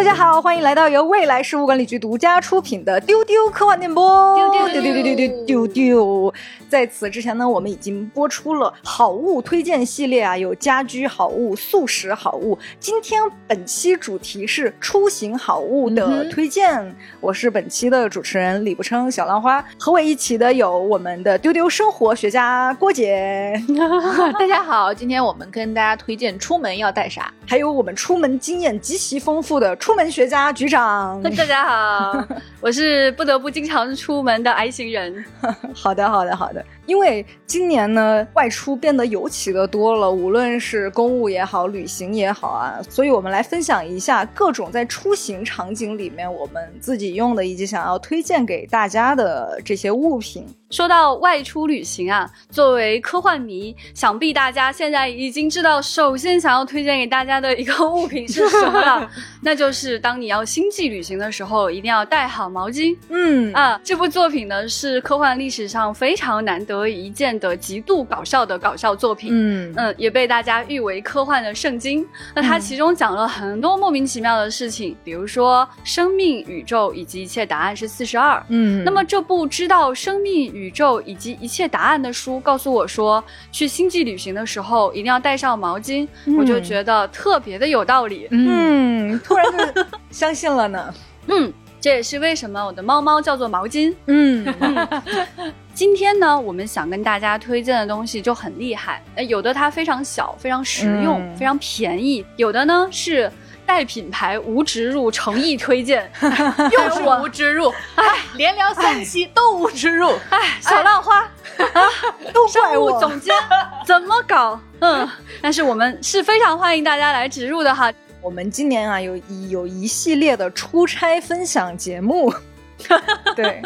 [0.00, 4.34] 大家好，欢迎来到由未来事务管理局独家出品的丢丢科幻电波。
[4.34, 6.34] 丢丢丢丢丢丢丢丢。
[6.70, 12.56] 在此之前呢，我们已经播出了好物推荐系列啊，有家居好物、素食好物。
[12.78, 16.94] 今天本期主题是出行好物的推荐。
[17.20, 23.52] 我是本期的主持人李不称小浪花，和我一起的有我们的丢丢生活学家郭姐，
[24.38, 31.20] 大家好，今天我们跟大家推荐出门要带啥，还有我们出门经验极其丰富的出门学家局长。
[31.36, 32.24] 大家好，
[32.60, 35.24] 我是不得不经常出门的 I 型人。
[35.74, 36.59] 好的，好的，好的。
[36.60, 36.79] 的。
[36.90, 50.44] 因为今年呢，外出变得尤其的多了，无论是公务也好，旅行也好啊，所以我们来分享一下各种在出行场景里面我们自己用的以及想要推荐给大家的这些物品。
[50.70, 59.08] 说到外出旅行啊，作为科幻迷，想必大家现在已经知道，首先想要推荐给大家的一个物品是什么了，
[59.42, 62.96] 那就是当你要星际旅行的时候，一定要带好毛巾。
[63.08, 69.30] 嗯啊，这部作品呢是科幻历史上非常难得一见的极度搞笑的搞笑作品。
[69.32, 72.06] 嗯嗯，也被大家誉为科幻的圣经。
[72.34, 78.42] 那它其中讲了很多莫名其妙的事情，比如说生命、宇宙以及一切答案是四十二。
[78.48, 86.06] 嗯，那么这部知道生命、宇宙以及一切答案的书告诉我说，去星际旅行的时候一定要带上毛巾，
[86.38, 88.28] 我就觉得特别的有道理。
[88.30, 90.94] 嗯，突然就相信了呢。
[91.28, 93.94] 嗯，这也是为什么我的猫猫叫做毛巾。
[94.06, 94.44] 嗯
[95.72, 103.32] 今天呢，我们想跟大家推荐的东西就很厉害，呃，有的它非常小，非常实用，嗯非常便宜；有的呢是
[103.64, 106.10] 带品牌无植入，诚意推荐。
[106.70, 108.04] 又是无植入， 哎，
[108.36, 111.26] 连聊三期都无植入，哎，小浪花，
[112.34, 113.00] 都怪商务我。
[113.00, 113.34] 总监
[113.86, 114.60] 怎么搞？
[114.80, 115.08] 嗯，
[115.40, 117.90] 但是我们是非常欢迎大家来植入的哈。
[118.22, 122.32] 我们今年啊有一有一系列的出差分享节目，
[123.34, 123.62] 对，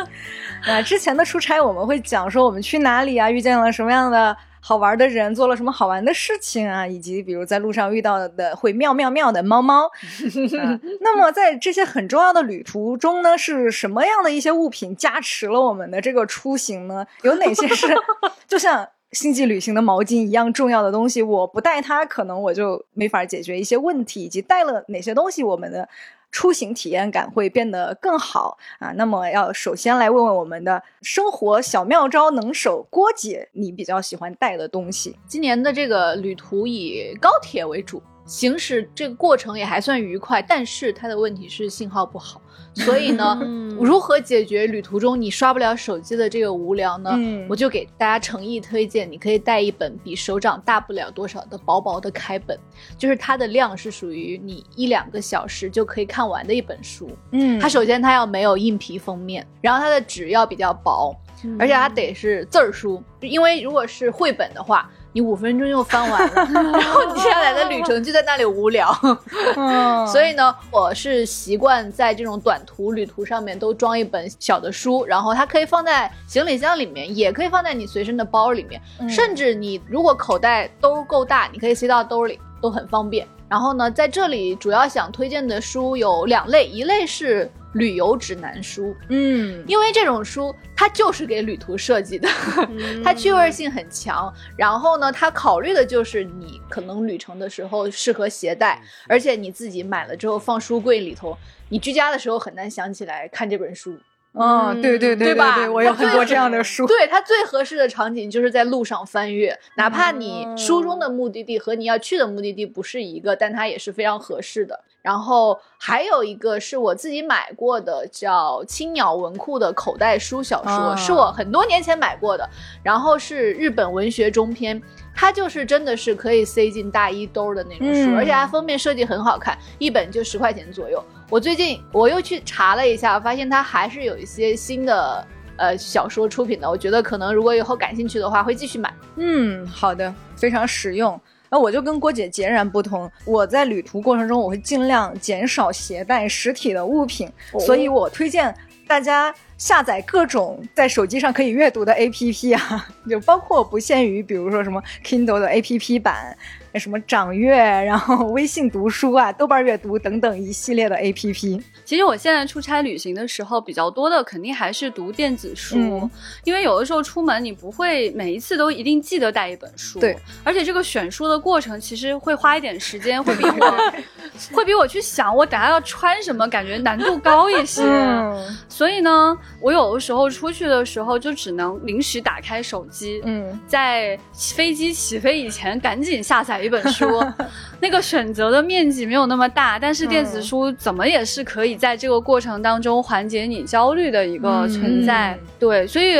[0.66, 9.86] 那之前的出差我们会讲说我们去哪里啊，遇见了什么样的好玩的人，做了什么好玩的事情啊，以及比如在路上遇到的会妙妙妙的猫猫。
[10.60, 17.04] 啊那么在这些很重要的旅途中呢，是什么样的一些物品加持了我们的这个出行呢？
[17.22, 17.88] 有哪些是
[18.48, 21.22] 就像星际旅行的毛巾一样重要的东西？
[21.22, 25.88] 我不带它，可能我就没法解决一些问题，以及带了哪些东西，我们的
[26.32, 28.90] 出行体验感会变得更好啊。
[28.96, 35.16] 那么要首先来问问我们的生活小妙招能手郭姐，你比较喜欢带的东西？
[35.28, 42.40] 今年的这个旅途以高铁为主，行驶这个过程也还算愉快，但是它的问题是信号不好。
[42.74, 43.38] 所以呢，
[43.78, 47.10] 如何解决旅途中你刷不了手机的这个无聊呢？
[47.16, 52.58] 嗯我就给大家诚意推荐，你可以带一本比手掌大不了多少的薄薄的开本，
[52.98, 57.08] 就是它的量是属于你一两个小时就可以看完的一本书。
[57.30, 61.14] 嗯它首先它要没有硬皮封面，然后它的纸要比较薄，
[61.58, 66.44] 而且它得是字儿书，因为如果是绘本的话，你五分钟就翻完了，
[66.78, 68.92] 然后你接下来的旅程就在那里无聊。
[69.56, 83.24] 嗯所以呢，我是习惯在这种短途旅途上面都装一本小的书，然后它可以放在行李箱里面，也可以放在你随身的包里面，嗯甚至你如果口袋兜够大，你可以塞到兜里，都很方便。
[83.54, 92.28] 然后呢，在这里主要想推荐的书有两类，一类是旅游指南书，嗯因为这种书它就是给旅途设计的，
[93.04, 94.34] 它趣味性很强。
[94.56, 101.38] 然后呢，它考虑的就是你可能旅程的时候适合携带，而且你自己买了之后放书柜里头，
[101.68, 103.96] 你居家的时候很难想起来看这本书。
[104.36, 106.86] 嗯，对对对对吧对，我有很多这样的 书。
[106.86, 114.78] 对它最合适的场景就是在路上翻阅，哪怕你书中的目的地和你要去的目的地不是一个，但它也是非常合适的。
[115.02, 122.48] 然后还有一个是我自己买过的，叫青鸟文库的口袋书小说，啊是我很多年前买过的，
[122.82, 124.82] 然后是日本文学中篇。
[125.14, 131.02] 它就是真的是可以塞进大衣兜的那种书，嗯而且它封面设计很好看，一本就十块钱左右。
[131.30, 138.92] 我最近我又去查了一下，发现它还是有一些新的呃小说出品的，我觉得可能如果以后感兴趣的话，会继续买。
[139.16, 141.18] 嗯，好的，非常实用。
[141.50, 148.52] 那我就跟郭姐截然不同，我在旅途过程中，我会尽量减少携带实体的物品，哦所以我推荐
[148.86, 156.36] 大家下载各种在手机上可以阅读的 APP 啊，就包括不限于，比如说什么 Kindle 的 APP 版，
[156.78, 161.62] 什么掌阅，然后微信读书啊、豆瓣阅读等等一系列的 APP。
[161.84, 166.10] 其实我现在出差旅行的时候，比较多的肯定还是读电子书，嗯
[166.44, 177.82] 因为有的时候出门你不会每一次都一定记得带一本书，对，而且这个选书的过程其实会花一点时间，会比 我会比我去想我等下要穿什么感觉难度高一些。
[177.84, 187.06] 嗯所以呢，我有的时候出去的时候就只能临时打开手机，嗯在飞机起飞以前赶紧下载一本书。
[187.80, 195.32] 那个选择的面积没有那么大，但是电子书怎么也是可以在这个过程当中缓解你焦虑的一个存在。
[195.32, 196.16] 嗯对，所以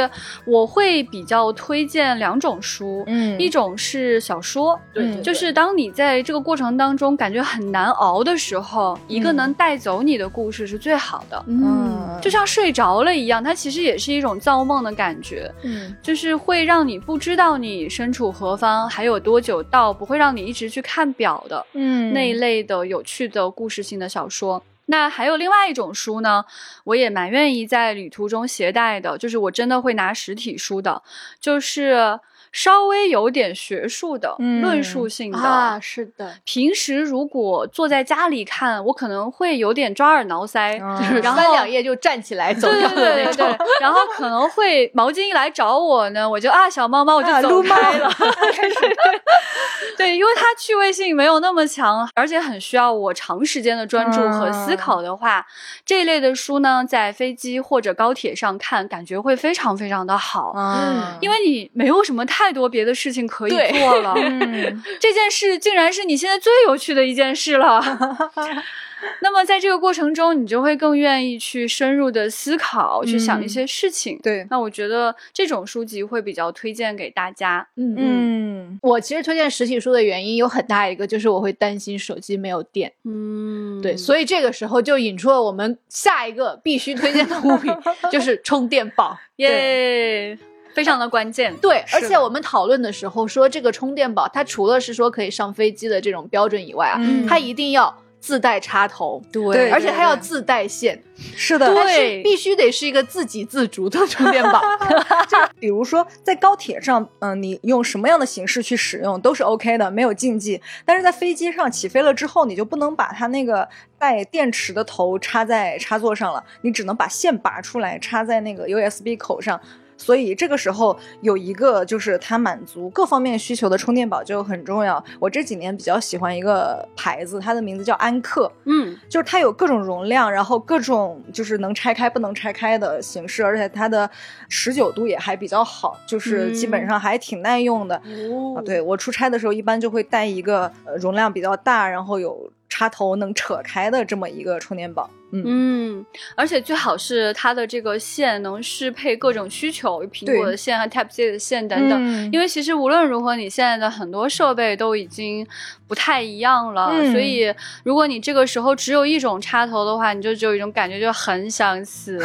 [0.46, 11.44] 我会比较推荐两种书，嗯一种是小说，对嗯就是当你在这个过程当中感觉很难熬的时候，一个嗯能带走你的故事是最好的。
[11.46, 24.62] 嗯就像睡着了一样，它其实也是一种造梦的感觉，嗯就是会让你不知道你身处何方，还有多久到，不会让你一直去看表的、嗯那一类的有趣的故事性的小说。
[24.86, 26.44] 那还有另外一种书呢，
[26.84, 31.02] 我也蛮愿意在旅途中携带的，就是我真的会拿实体书的，
[31.40, 32.20] 就是
[32.54, 35.38] 稍微有点学术的、嗯论述性的。
[35.38, 48.08] 啊，是的，平时如果坐在家里看，我可能会有点抓耳挠腮，嗯就是然后翻两页就站起来走对掉对对对的那种对。， 然后可能会毛巾一来找我呢，我就啊小猫猫我就走开了。
[49.98, 55.44] 对，因为它趣味性没有那么强，而且很需要我长时间的专注和思考的话，
[55.84, 60.52] 这一类的书呢，在飞机或者高铁上看，感觉会非常非常的好。
[60.56, 67.80] 嗯因为你没有什么太多别的事情可以做了， 嗯这件事竟然是你现在最有趣的一件事了。
[69.20, 74.18] 那么在这个过程中，你就会更愿意去深入的思考，去想一些事情。
[74.22, 77.68] 对那我觉得这种书籍会比较推荐给大家。
[77.76, 77.98] 嗯嗯。
[77.98, 82.90] 嗯我其实推荐实体书的原因有很大一个，就是我会担心手机没有电。
[83.04, 87.70] 嗯对，所以这个时候就引出了我们下一个必须推荐的物品，
[88.10, 89.18] 就是充电宝。
[89.36, 90.38] 耶，
[90.74, 91.54] 非常的关键。
[91.58, 100.98] 对，而且我们讨论的时候说，这个充电宝它除了是说可以上飞机的这种标准以外啊，嗯它一定要自带插头，对而且还要自带线，
[101.36, 104.62] 是的，对必须得是一个自给自足的充电宝。
[105.28, 110.58] 就比如说在高铁上，嗯、你用什么样的形式去使用都是 OK 的，没有禁忌。
[110.86, 113.68] 但是在飞机上起飞了之后，你就不能把它那个
[113.98, 119.60] 带电池的头插在插座上了，你只能把线拔出来插在那个 USB 口上。
[119.96, 125.02] 所以这个时候有一个就是它满足各方面需求的充电宝就很重要。
[125.18, 134.08] 我这几年比较喜欢一个牌子，它的名字叫安克，嗯就是它有各种容量，然后各种就是能拆开不能拆开的形式，而且它的
[134.48, 137.96] 持久度也还比较好，就是基本上还挺耐用的。
[137.96, 145.08] 哦啊，对我出差的时候一般就会带一个呃容量比较大，然后有插头能扯开的这么一个充电宝。
[145.34, 151.98] 嗯嗯，而且最好是它的这个线能适配各种需求，苹果的线和 Type C 的线等等。
[152.00, 155.46] 嗯因为其实无论如何，你现在的很多设备都已经
[155.86, 157.52] 不太一样了，嗯所以
[157.82, 162.18] 如果你这个时候只有一种插头的话，你就只有一种感觉，就很想死。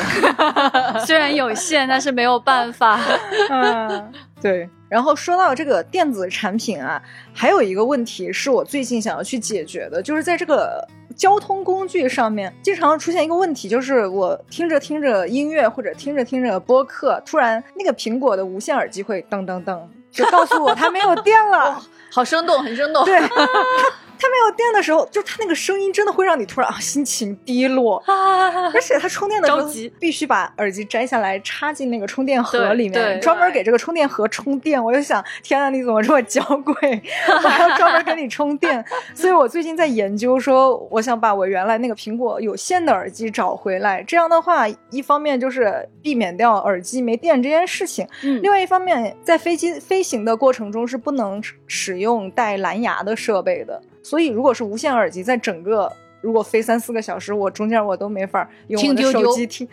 [1.06, 3.00] 虽然有线，但是没有办法。
[3.50, 4.70] 嗯，对。
[4.88, 7.00] 然后说到这个电子产品啊，
[7.32, 10.84] 还有一个问题是我最近想要去解决的，就是在这个
[11.19, 19.77] 交通工具上面，经常出现一个问题，就是我听着听着音乐或者听着听着播客，突然那个苹果的无线耳机会噔噔噔，
[20.10, 21.80] 就告诉我它没有电了。
[22.10, 23.04] 好生动，很生动。
[23.04, 23.19] 对，
[24.19, 28.02] 它它没有电的时候，就是它那个声音真的会让你突然啊心情低落。
[28.07, 29.68] 而且它充电的时候
[29.99, 34.83] 必须把耳机摘下来插进那个充电盒里面，专门给这个充电盒充电。
[34.83, 37.02] 我就想，天啊，你怎么这么娇贵？
[37.44, 38.83] 我还要专门给你充电。
[39.16, 44.04] 所以我最近在研究说，我想把我原来那个苹果有线的耳机找回来。
[44.04, 55.92] 这样的话，一方面就是避免掉耳机没电这件事情，嗯另外一方面，在飞机飞行的过程中是不能使用带蓝牙的设备的，所以如果是无线耳机，在整个
[56.22, 59.66] 如果飞三四个小时，我中间我都没法用我的听丢丢手机听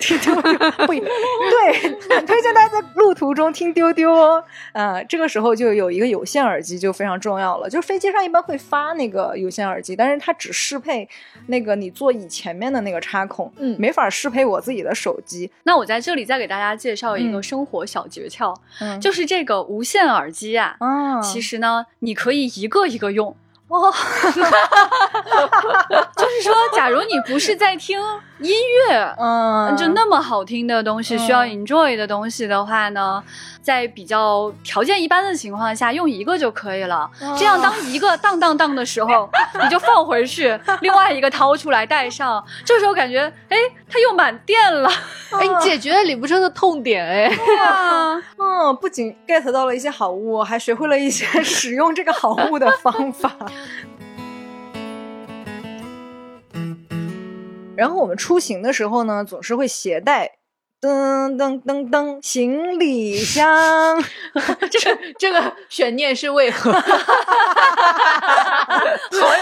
[0.00, 0.52] 听丢丢，
[0.86, 1.72] 不对，
[2.16, 4.42] 很推荐大家在路途中听丢丢哦。
[4.72, 11.08] 啊、这个时候就有一个有线耳机就非常重要了，就是飞机上一般会发那个有线耳机，但是它只适配
[11.46, 15.48] 那个你座椅前面的那个插孔，嗯没法适配我自己的手机。
[15.62, 23.36] 那我在这里再给大家介绍一个嗯生活小诀窍，嗯，就是这个无线耳机啊，啊，其实呢，你可以一个一个用。
[23.68, 23.90] 哦，
[26.16, 27.98] 就是说，假如你不是在听
[28.38, 28.52] 音
[28.88, 33.22] 乐，嗯，就那么好听的东西，嗯需要 enjoy 的东西的话呢，
[33.62, 37.10] 在比较条件一般的情况下，用一个就可以了。
[37.38, 39.28] 这样，当一个当当当的时候，
[39.62, 42.44] 你就放回去，另外一个掏出来带上。
[42.64, 43.56] 这时候感觉，哎，
[43.88, 44.90] 它又满电了。
[45.32, 47.28] 哎，你 解决了李不生的痛点哎。
[47.34, 53.30] 对啊，嗯，不仅 get 到了一些好物，还学会了一些使用这个好物的方法。
[57.76, 60.36] 然后我们出行的时候呢，总是会携带
[60.80, 64.00] 噔噔噔噔行李箱，
[64.70, 66.70] 这个这个悬念是为何？
[66.74, 66.80] 好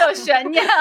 [0.07, 0.71] 有悬念啊！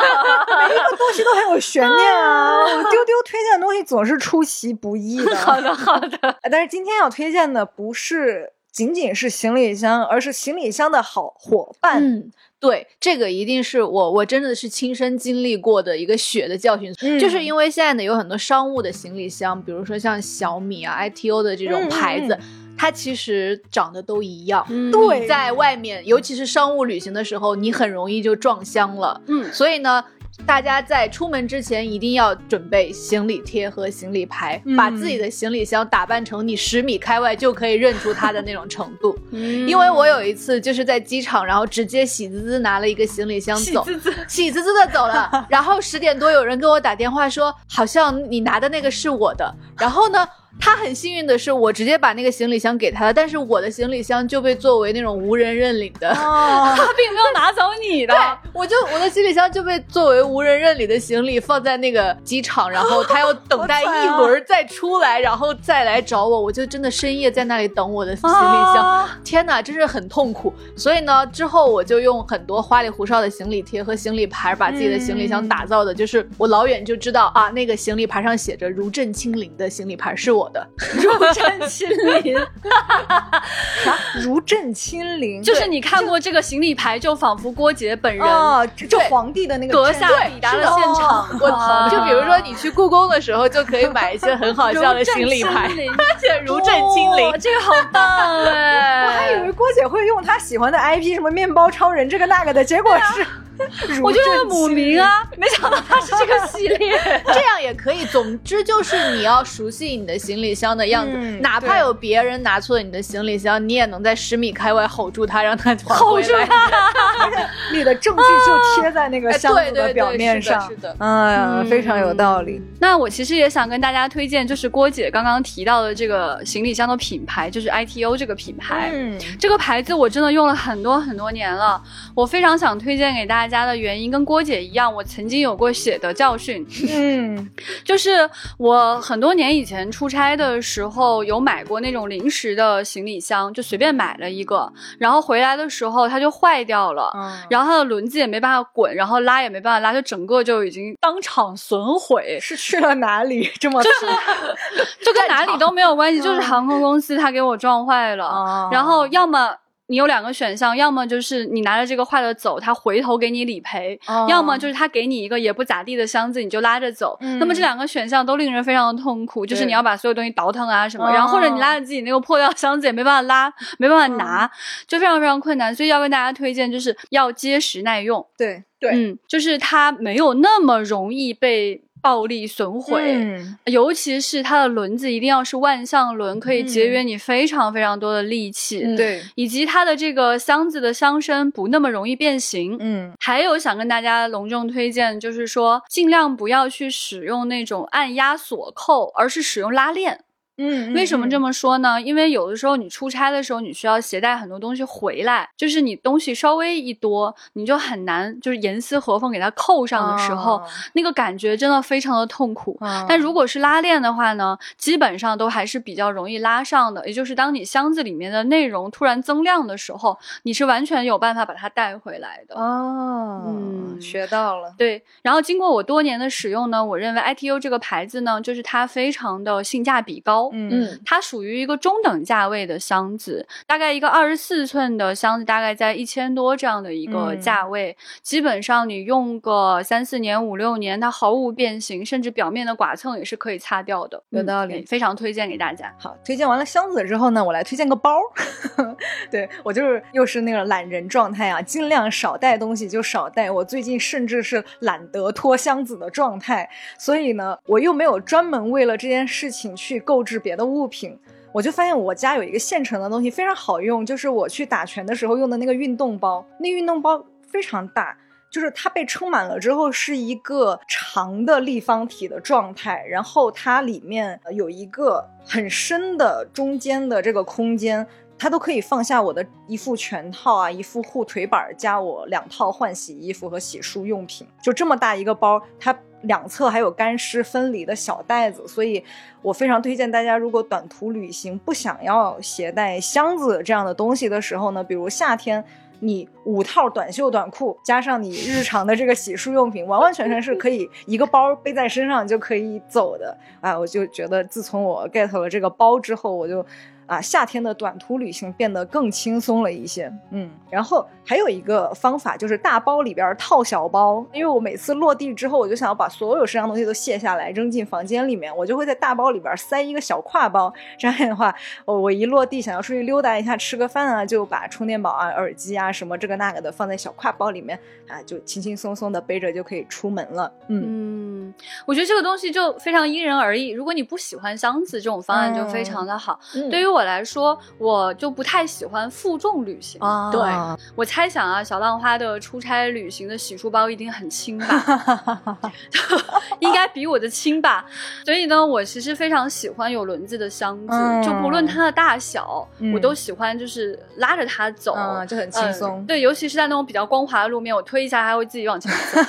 [0.69, 2.61] 每一个东西都很有悬念啊。
[2.61, 5.35] 我丢丢推荐的东西总是出其不意的。
[5.37, 6.37] 好的，好的。
[6.51, 12.03] 但是今天要推荐的不是仅仅是行李箱，而是行李箱的好伙伴。
[12.03, 12.31] 嗯，
[12.63, 24.65] 对，这个一定是我我真的是亲身经历过的一个血的教训，嗯就是因为现在呢有很多商务的行李箱，比如说像小米啊、ITO 的这种嗯牌子，嗯它其实长得都一样。
[24.93, 29.21] 对你在外面，尤其是商务旅行的时候，你很容易就撞箱了。
[29.27, 30.05] 嗯所以呢，
[30.47, 39.17] 大家在出门之前一定要准备行李贴和行李牌，嗯把自己的行李箱打扮成你十米开外就可以认出它的那种程度。
[39.33, 45.31] 嗯因为我有一次就是在机场，然后直接喜滋滋拿了一个行李箱走，喜滋滋喜滋滋的走了。
[45.49, 49.55] 然后十点多有人给我打电话说，好像你拿的那个是我的。
[49.79, 50.27] 然后呢，
[50.61, 56.09] 他很幸运的是，我直接把那个行李箱给他了，但是我的行李箱就被作为那种无人认领的。
[56.11, 68.77] 哦， 他并没有拿走你的对，我就我的行李箱就被作为无人认领的行李放在那个机场，然后他要等待一轮再出来，然后再来找我，我就真的深夜在那里等我的行李箱。
[68.77, 70.53] 啊天哪，真是很痛苦。
[70.77, 80.67] 所以呢，之后我就用很多花里胡哨的行李贴和行李牌，把自己的行李箱打造的，就是我老远就知道啊，那个行李牌上写着“如朕亲临”的行李牌是我的。
[80.95, 81.89] 如朕亲
[82.23, 82.39] 临，
[83.85, 83.99] 啥？
[84.23, 91.29] 如朕亲临，就是你看过这个行李牌，就仿佛郭杰本人哦，就皇帝的那个阁阵下抵达了现场。
[91.41, 95.69] 我哇就比如说你去故宫的时候，就可以买一些很好笑的 行李牌，
[96.21, 97.37] 写“如朕亲临哇”。
[97.39, 99.05] 这个好棒哎！
[99.07, 103.27] 我还以为郭姐会用她喜欢的 IP 什么面包超人这个那个的，结果是如
[104.03, 106.99] 我就用了朕亲母名啊， 没想到它是这个系列。
[107.27, 108.05] 这样也可以。
[108.07, 116.49] 总之就是你要熟悉你的行李箱的样子，嗯哪怕有别人拿错了你的行李箱，你也能在十米开外吼住他，让他还吼住回来。
[117.73, 122.61] 你的证据就贴在那个哎箱对对对子的表面是的上，是的哎呀，嗯非常有道理。
[122.81, 128.91] 那我其实也想跟大家推荐，就是郭姐刚刚提到的这个行李箱的品牌，就是 ITO 这个品牌。
[128.93, 131.81] 嗯，这个牌子我真的用了很多很多年了，
[132.15, 137.51] 我非常想推荐给大家的原因跟郭姐一样，我曾经有过血的教训，嗯。
[137.85, 147.11] 就是我很多年以前出差的时候有买过那种临时的行李箱，就随便买了一个，然后回来的时候它就坏掉了。
[147.15, 153.51] 嗯，然后它的轮子也没办法滚，然后拉也没办法拉，就整个就已经当场损毁，是去了哪里？
[153.61, 154.07] 这么就是
[155.05, 156.43] 就跟哪里都没有关系，就是嗯。
[156.43, 158.29] 航空公司它给我撞坏了。
[158.29, 159.55] 嗯然后要么
[159.93, 167.19] 你有两个选项，要么就是你拿着这个坏的走，他回头给你理赔；哦要么就是他给你一个也不咋地的箱子，你就拉着走。
[167.21, 174.51] 嗯那么这两个选项都令人非常的痛苦，就是你要把所有东西倒腾啊什么，哦然后或者你拉着自己那个破掉箱子也没办法拉，没办法拿，
[174.89, 175.75] 就非常非常困难。
[175.75, 178.27] 所以要跟大家推荐，就是要结实耐用。
[178.39, 183.01] 对对嗯，就是它没有那么容易被暴力损毁。
[183.15, 192.77] 嗯尤其是它的轮子一定要是万向轮，可以节约你非常非常多的力气，嗯对，以及它的这个箱子的箱身不那么容易变形。
[192.81, 200.25] 嗯还有想跟大家隆重推荐，就是说尽量不要去使用那种按压锁扣，而是使用拉链。
[200.59, 201.53] 嗯，为什么这么？
[201.53, 202.01] 说呢？
[202.01, 210.63] 因为有的时候你出差的时候，你需要携带很多东西回来，就是你东西稍微一多，你就很难就是严丝合缝给它扣上的时候，哦
[210.95, 212.77] 那个感觉真的非常的痛苦。
[212.81, 217.07] 哦但如果是拉链的话呢，基本上都还是比较容易拉上的。
[217.07, 222.55] 也就是当你箱子里面的内容突然增量的时候，你是完全有办法把它带回来的。
[222.55, 224.75] 哦，嗯学到了。
[224.79, 230.42] 对，然后经过我多年的使用呢，我认为 ITU 这个牌子呢，就是它非常的性价比高。
[230.53, 237.97] 嗯嗯，它属于一个中等价位的箱子，大概一个二十四寸的箱子，大概在一千多这样的一个嗯价位。
[238.23, 244.19] 基本上你用个三四年、五六年，它毫无变形，甚至表面的剐蹭也是可以擦掉的。
[244.31, 245.95] 嗯有道理非常推荐给大家。
[245.99, 248.19] 好，推荐完了箱子之后呢，我来推荐个包。
[249.31, 253.51] 对我就是又是那个懒人状态啊，尽量少带东西就少带。
[253.51, 256.69] 我最近甚至是懒得拖箱子的状态，
[256.99, 261.19] 所以呢，我又没有专门为了这件事情去购置别的物品。
[261.53, 266.45] 我就发现我家有一个现成的东西非常好用，就是我去打拳的时候用的那个运动包。
[266.59, 268.17] 那运动包非常大，
[268.51, 278.07] 就是它被撑满了之后是一个长的立方体的状态，然后它里面有一个很深的中间的这个空间。
[278.39, 289.05] 它都可以放下我的一副拳套啊，一副护腿板加我两套换洗衣服和洗漱用品，就这么大一个包，它两侧还有干湿分离的小袋子，所以
[289.43, 295.65] 我非常推荐大家，如果短途旅行不想要携带箱子这样的东西的时候呢，比如夏天。
[296.05, 303.39] 你五套短袖短裤加上你日常的这个洗漱用品，完完全全是可以一个包背在身上就可以走的。
[303.61, 306.67] 哎，我就觉得自从我 get 了这个包之后，我就。
[307.13, 310.11] 啊，夏天的短途旅行变得更轻松了一些。
[310.31, 320.73] 嗯，然后还有一个方法就是大包里边套小包，因为我每次落地之后，我就想要把所有身上东西都卸下来扔进房间里面，我就会在大包里边塞一个小挎包。
[320.97, 321.55] 这样的话，
[321.85, 327.79] 我我一落地想要出去溜达一下，吃个饭啊，就把充电宝啊、耳机啊什么这个那个的放在小挎包里面
[328.09, 330.51] 啊，就轻轻松松的背着就可以出门了。
[330.69, 331.53] 嗯，
[331.85, 333.69] 我觉得这个东西就非常因人而异。
[333.69, 336.41] 如果你不喜欢箱子，这种方案就非常的好。
[336.71, 340.01] 对于我来说，我就不太喜欢负重旅行。
[340.31, 340.41] 对
[340.95, 344.85] 我猜想啊，小浪花的出差旅行的洗漱包一定很轻吧？
[346.61, 347.85] 应该比我的轻吧？
[348.25, 354.95] 所以呢，我其实非常喜欢有轮子的箱子，就不论它的大小，我都喜欢就是拉着它走，
[355.27, 356.05] 就很轻松。
[356.07, 359.21] 对，尤其是在那种比较光滑的路面，我推一下它会自己往前走，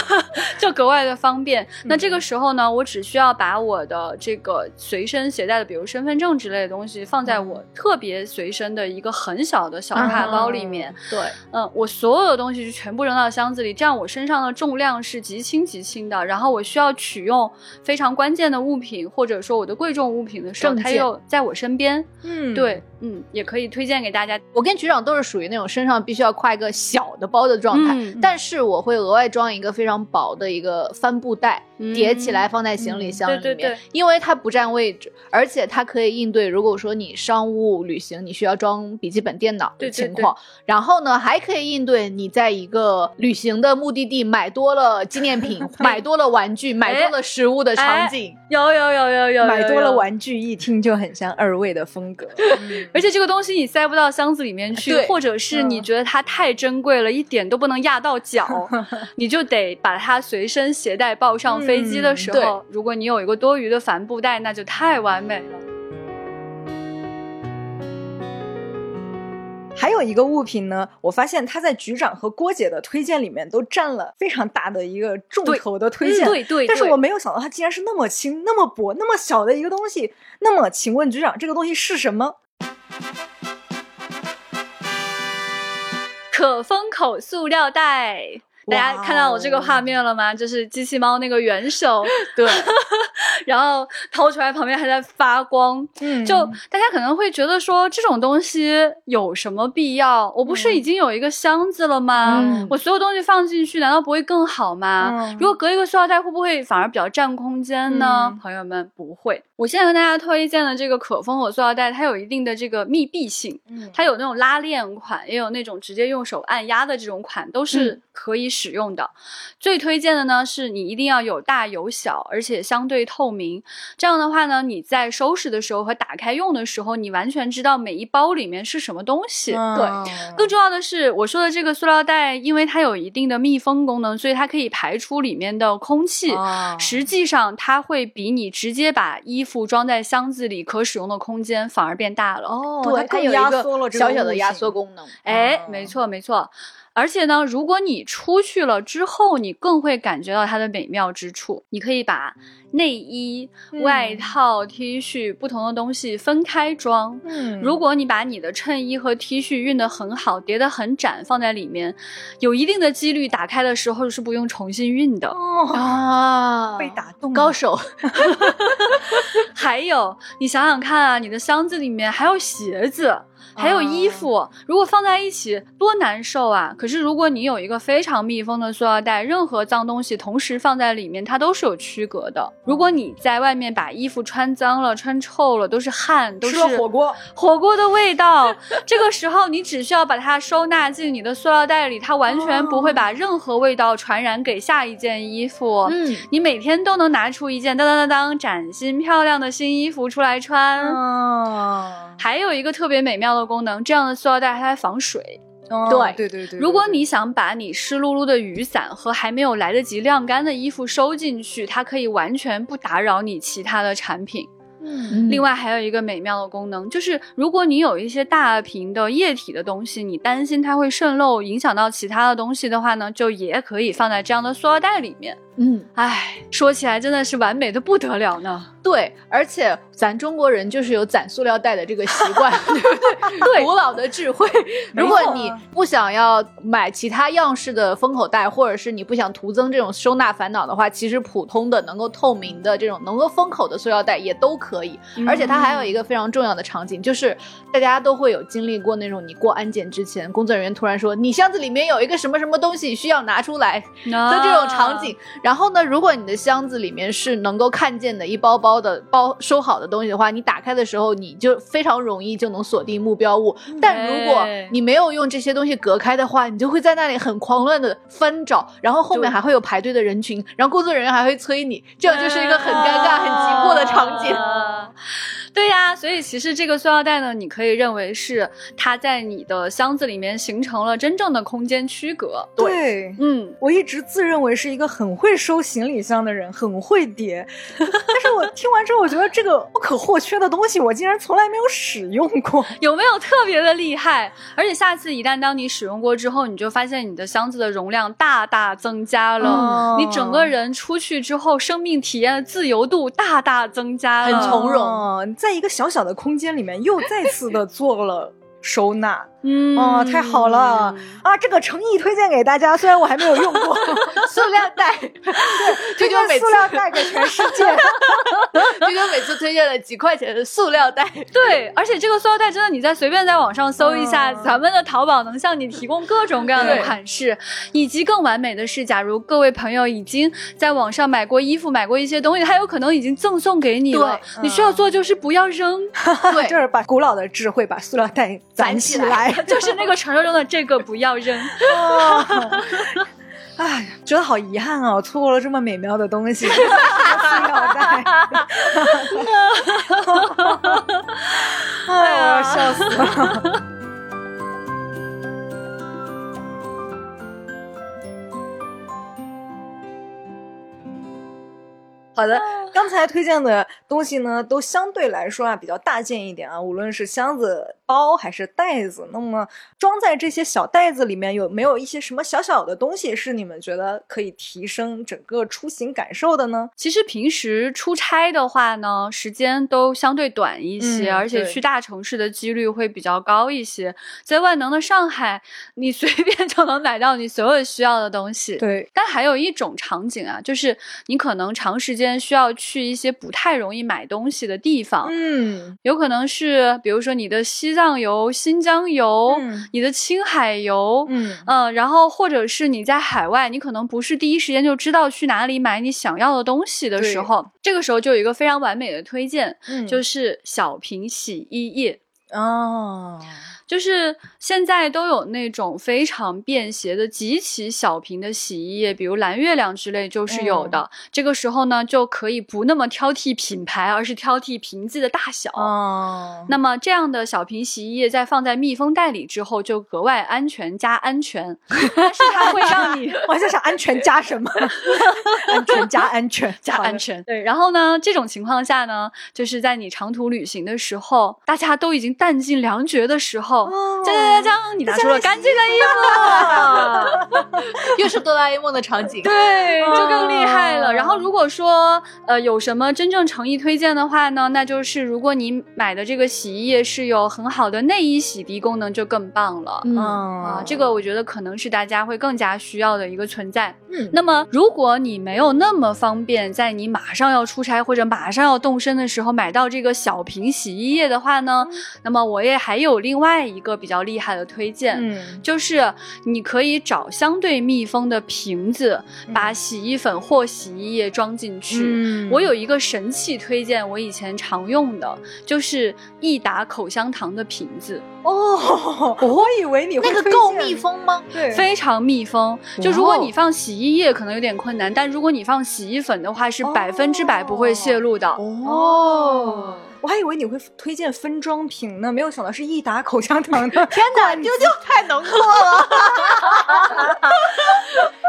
[0.58, 1.66] 就格外的方便。
[1.84, 7.62] 那这个时候呢，我只需要把我的这个随身携带的，比如身份证之类的东西，放在我。
[7.74, 11.18] 特别随身的一个很小的小挎包里面，对，
[11.52, 16.24] 嗯，我所有的东西就全部扔到箱子里，这样我身上的重量是极轻极轻的。
[16.24, 17.50] 然后我需要取用
[17.82, 22.04] 非常关键的物品，或者说我的贵重物品的时候，它又在我身边。
[22.22, 24.40] 嗯，对，嗯，也可以推荐给大家。
[24.54, 31.62] 我跟局长都是属于那种身上必须要挎一个小的包的状态，但是我会额外装一个非常薄的一个帆布袋，
[31.94, 37.82] 叠起来放在行李箱里面，因为它不占位置，而且它可以应对如果说你商务。
[37.82, 48.36] 旅行你需要装笔记本电脑的情况，然后呢还可以应对你在一个旅行的目的地买多了纪念品、 买多了玩具、买多了食物的场景。
[48.48, 52.28] 有有有有有，买多了玩具一听就很像二位的风格。
[52.94, 58.68] 而且这个东西你塞不到箱子里面去，或者是你觉得它太珍贵了，一点都不能压到脚，
[59.16, 65.58] 你就得把它随身携带，抱上飞机的时候，如果你有一个多余的帆布袋，那就太完美了。
[69.74, 76.24] 还有一个物品呢，我发现它在局长和郭姐的推荐里面都占了非常大的一个重头的推荐。
[76.24, 76.66] 对对。
[76.68, 80.12] 但是我没有想到它竟然是那么轻、那么薄、那么小的一个东西。
[80.40, 82.36] 那么，请问局长，这个东西是什么？
[86.32, 88.40] 可封口塑料袋。
[88.66, 90.34] 大家看到我这个画面了吗？
[90.34, 92.04] 就是机器猫那个元首，
[92.36, 92.48] 对，
[93.44, 96.34] 然后掏出来旁边还在发光，嗯，就
[96.70, 98.72] 大家可能会觉得说这种东西
[99.06, 100.32] 有什么必要？
[100.36, 102.40] 我不是已经有一个箱子了吗？
[102.70, 105.34] 我所有东西放进去难道不会更好吗？
[105.40, 108.32] 如果隔一个塑料袋会不会反而比较占空间呢？
[108.40, 109.42] 朋友们不会。
[109.56, 118.51] 我现在跟大家推荐的这个可封口塑料袋，它有一定的这个密闭性，嗯，它有那种拉链款，也有那种直接用手按压的这种款，都是可以。
[118.52, 119.10] 使用的
[119.58, 123.62] 最推荐的呢，是你一定要有大有小，而且相对透明。
[123.96, 129.52] 这样的话呢，你在收拾的时候和打开用的时候，你完全知道每一包里面是什么东西。
[129.52, 136.34] 对，更重要的是，我说的这个塑料袋，因为它有一定的密封功能，所以它可以排出里面的空气。
[136.78, 142.48] 实际上，它会比你直接把衣服装在箱子里可使用的空间反而变大了。
[142.48, 145.06] 哦，对，它有一个小小的压缩功能。
[145.22, 146.50] 哎，没错，没错。
[146.94, 151.64] 而且呢，如果你出去了之后，你更会感觉到它的美妙之处。
[151.70, 152.34] 你可以把
[152.72, 153.48] 内衣、
[153.82, 157.18] 外套、T 恤不同的东西分开装。
[157.24, 161.94] 嗯，如果你把你的衬衣和 T 恤熨得很好，叠得很展，放在里面，
[162.40, 165.28] 有一定的几率打开的时候是不用重新熨的。
[165.28, 167.78] 哦啊，被打动，高手。
[169.54, 173.22] 还有，你想想看啊，你的箱子里面还有鞋子。
[173.54, 176.74] 还有衣服，如果放在一起多难受啊！
[176.76, 182.52] 可是如果你有一个非常密封的塑料袋，任何脏东西同时放在里面，它都是有区隔的。
[182.64, 188.54] 如果你在外面把衣服穿脏了、穿臭了，都是汗，都是火锅火锅的味道。
[188.86, 195.88] 这个时候，你只需要把它收纳进你的塑料袋里，它完全不会把任何味道传染给下一件衣服。
[195.90, 200.86] 嗯，你每天都能拿出一件当当当当崭新漂亮的新衣服出来穿。
[200.88, 203.42] 哦， 还有一个特别美妙的。
[203.52, 205.20] 功能这样的塑料袋它还防水，
[205.90, 206.58] 对对对对。
[206.58, 214.48] 如果你想把你湿漉漉的雨伞和还没有来得及晾干的衣服收进去，它可以完全不打扰你其他的产品。
[214.84, 225.36] 嗯另外还有一个美妙的功能，就是如果你有一些大瓶的液体的东西，你担心它会渗漏，影响到其他的东西的话呢，就也可以放在这样的塑料袋里面。
[225.56, 228.66] 嗯，唉，说起来真的是完美的不得了呢。
[228.82, 233.38] 对，而且咱中国人就是有攒塑料袋的这个习惯， 对不对？
[233.38, 234.48] 对古老的智慧。
[234.92, 244.98] 如果你不想要买其他样式的封口袋，或者是你不想徒增这种收纳烦恼的话，其实普通的能够透明的这种能够封口的塑料袋也都可以。
[245.28, 247.36] 而且它还有一个非常重要的场景，就是
[247.72, 255.16] 大家都会有经历过那种你过安检之前，工作人员突然说你箱子里面有一个什么什么东西需要拿出来的这种场景。
[255.42, 263.56] 然后呢，如果你的箱子里面是能够看见的一包包的包收好的东西的话，你打开的时候你就非常容易就能锁定目标物。
[263.80, 274.34] 但如果哎你没有用这些东西隔开的话，你就会在那里很狂乱的翻找，然后后面还会有排队的人群，然后工作人员还会催你，这样就是一个很尴尬、很急迫的场景。
[274.34, 274.90] 啊
[275.54, 282.48] 对呀，所以其实这个塑料袋呢，你可以认为是它在你的箱子里面形成了真正的空间区隔。
[282.56, 283.14] 对。
[283.20, 287.46] 嗯，我一直自认为是一个很会收行李箱的人，很会叠，
[287.78, 292.64] 但是我听完之后，我觉得这个不可或缺的东西，我竟然从来没有使用过。
[292.80, 294.32] 有没有特别的厉害？
[294.54, 309.26] 而且下次一旦当你使用过之后，你就发现你的箱子的容量大大增加了，哦你整个人出去之后，生命体验的自由度大大增加了，很从容哦在一个小小的空间里面，又再次的做了收纳。
[309.42, 311.36] 嗯哦，太好了啊！
[311.36, 313.76] 这个诚意推荐给大家，虽然我还没有用过，
[314.28, 315.10] 塑料袋，对
[315.98, 317.64] 推就每次荐塑料袋给全世界。
[318.80, 321.04] 就就每次推荐了几块钱的塑料袋。
[321.32, 327.36] 对，而且这个塑料袋真的，你再随便在网上搜一下，嗯咱们的淘宝能向你提供各种各样的对款式，
[327.72, 335.80] 以及更完美的是，假如各位朋友已经在网上买过衣服、买过一些东西，它有可能已经赠送给你了，对你需要做就是不要扔，
[336.32, 339.31] 对，就是把古老的智慧把塑料袋攒起来。
[339.46, 341.38] 就是那个传说中的这个不要扔。
[341.76, 342.50] 哦
[343.58, 344.94] 哎，觉得好遗憾啊！
[344.94, 346.54] 我错过了这么美妙的东西，塑
[347.46, 348.02] 料袋。
[351.86, 353.62] 哎呀，笑死了！
[362.14, 362.40] 好的，
[362.72, 369.08] 刚才推荐的东西呢，都相对来说啊比较大件一点啊，无论是箱子、包还是袋子。
[369.12, 369.46] 那么
[369.78, 376.70] 装在这些小袋子里面，有没有一些什么小小的东西是你们觉得可以提升整个出行感受的呢？
[376.76, 383.94] 其实平时出差的话呢，时间都相对短一些，嗯而且去大城市的几率会比较高一些。
[384.22, 385.42] 在万能的上海，
[385.74, 388.56] 你随便就能买到你所有需要的东西。
[388.56, 395.78] 对，但还有一种场景啊，就是你可能长时间需要去一些不太容易买东西的地方，嗯。
[395.82, 399.68] 有可能是比如说你的西藏游、新疆游、嗯。
[399.72, 401.36] 你的青海游，嗯。
[401.46, 409.86] 嗯，然后或者是你在海外，你可能不是第一时间就知道去哪里买你想要的东西的时候，这个时候就有一个非常完美的推荐，嗯。
[409.86, 412.00] 就是小瓶洗衣液。
[412.32, 413.20] 哦，
[413.72, 420.90] 就是现在都有那种非常便携的极其小瓶的洗衣液，比如蓝月亮之类就是有的。
[421.10, 425.50] 这个时候呢，就可以不那么挑剔品牌，而是挑剔瓶子的大小。
[425.54, 431.56] 哦，那么这样的小瓶洗衣液在放在密封袋里之后，就格外安全加安全，
[431.96, 434.50] 但是它会让你我在想安全加什么？
[435.48, 437.22] 安全加安全 加安全。
[437.24, 447.62] 对，然后呢，这种情况下呢，就是在你长途旅行的时候，大家都已经弹尽粮绝的时候，哦锵锵锵锵，你拿出了干净的衣服。
[447.98, 449.22] 又是哆啦 A 梦的场景。
[449.22, 450.88] 对，就更厉害了。
[450.88, 459.80] 哦然后如果说呃有什么真正诚意推荐的话呢，那就是如果你买的这个洗衣液是有很好的内衣洗涤功能，就更棒了。
[459.84, 463.74] 嗯啊，这个我觉得可能是大家会更加需要的一个存在。
[463.90, 471.66] 嗯那么，如果你没有那么方便，在你马上要出差或者马上要动身的时候买到这个小瓶洗衣液的话呢，
[472.02, 474.96] 那么我也还有另外一个比较厉害的推荐。
[475.00, 475.92] 嗯就是
[476.24, 479.02] 你可以找相对密封的瓶子，
[479.34, 481.82] 把洗衣粉或洗衣液装进去。
[481.84, 491.22] 嗯我有一个神器推荐，我以前常用的就是益达口香糖的瓶子，哦，我以为你会那个够密，封吗？
[491.32, 492.58] 对，非常密封。
[492.80, 498.28] 就如果你放洗衣液可能有点困难，但如果你放洗衣粉的话，是百分之百不会泄露的。
[498.28, 499.76] 哦。
[500.02, 503.86] 我还以为你会推荐分装瓶呢，没有想到是益达口香糖的。
[503.90, 505.88] 天哪，啾啾太能做了！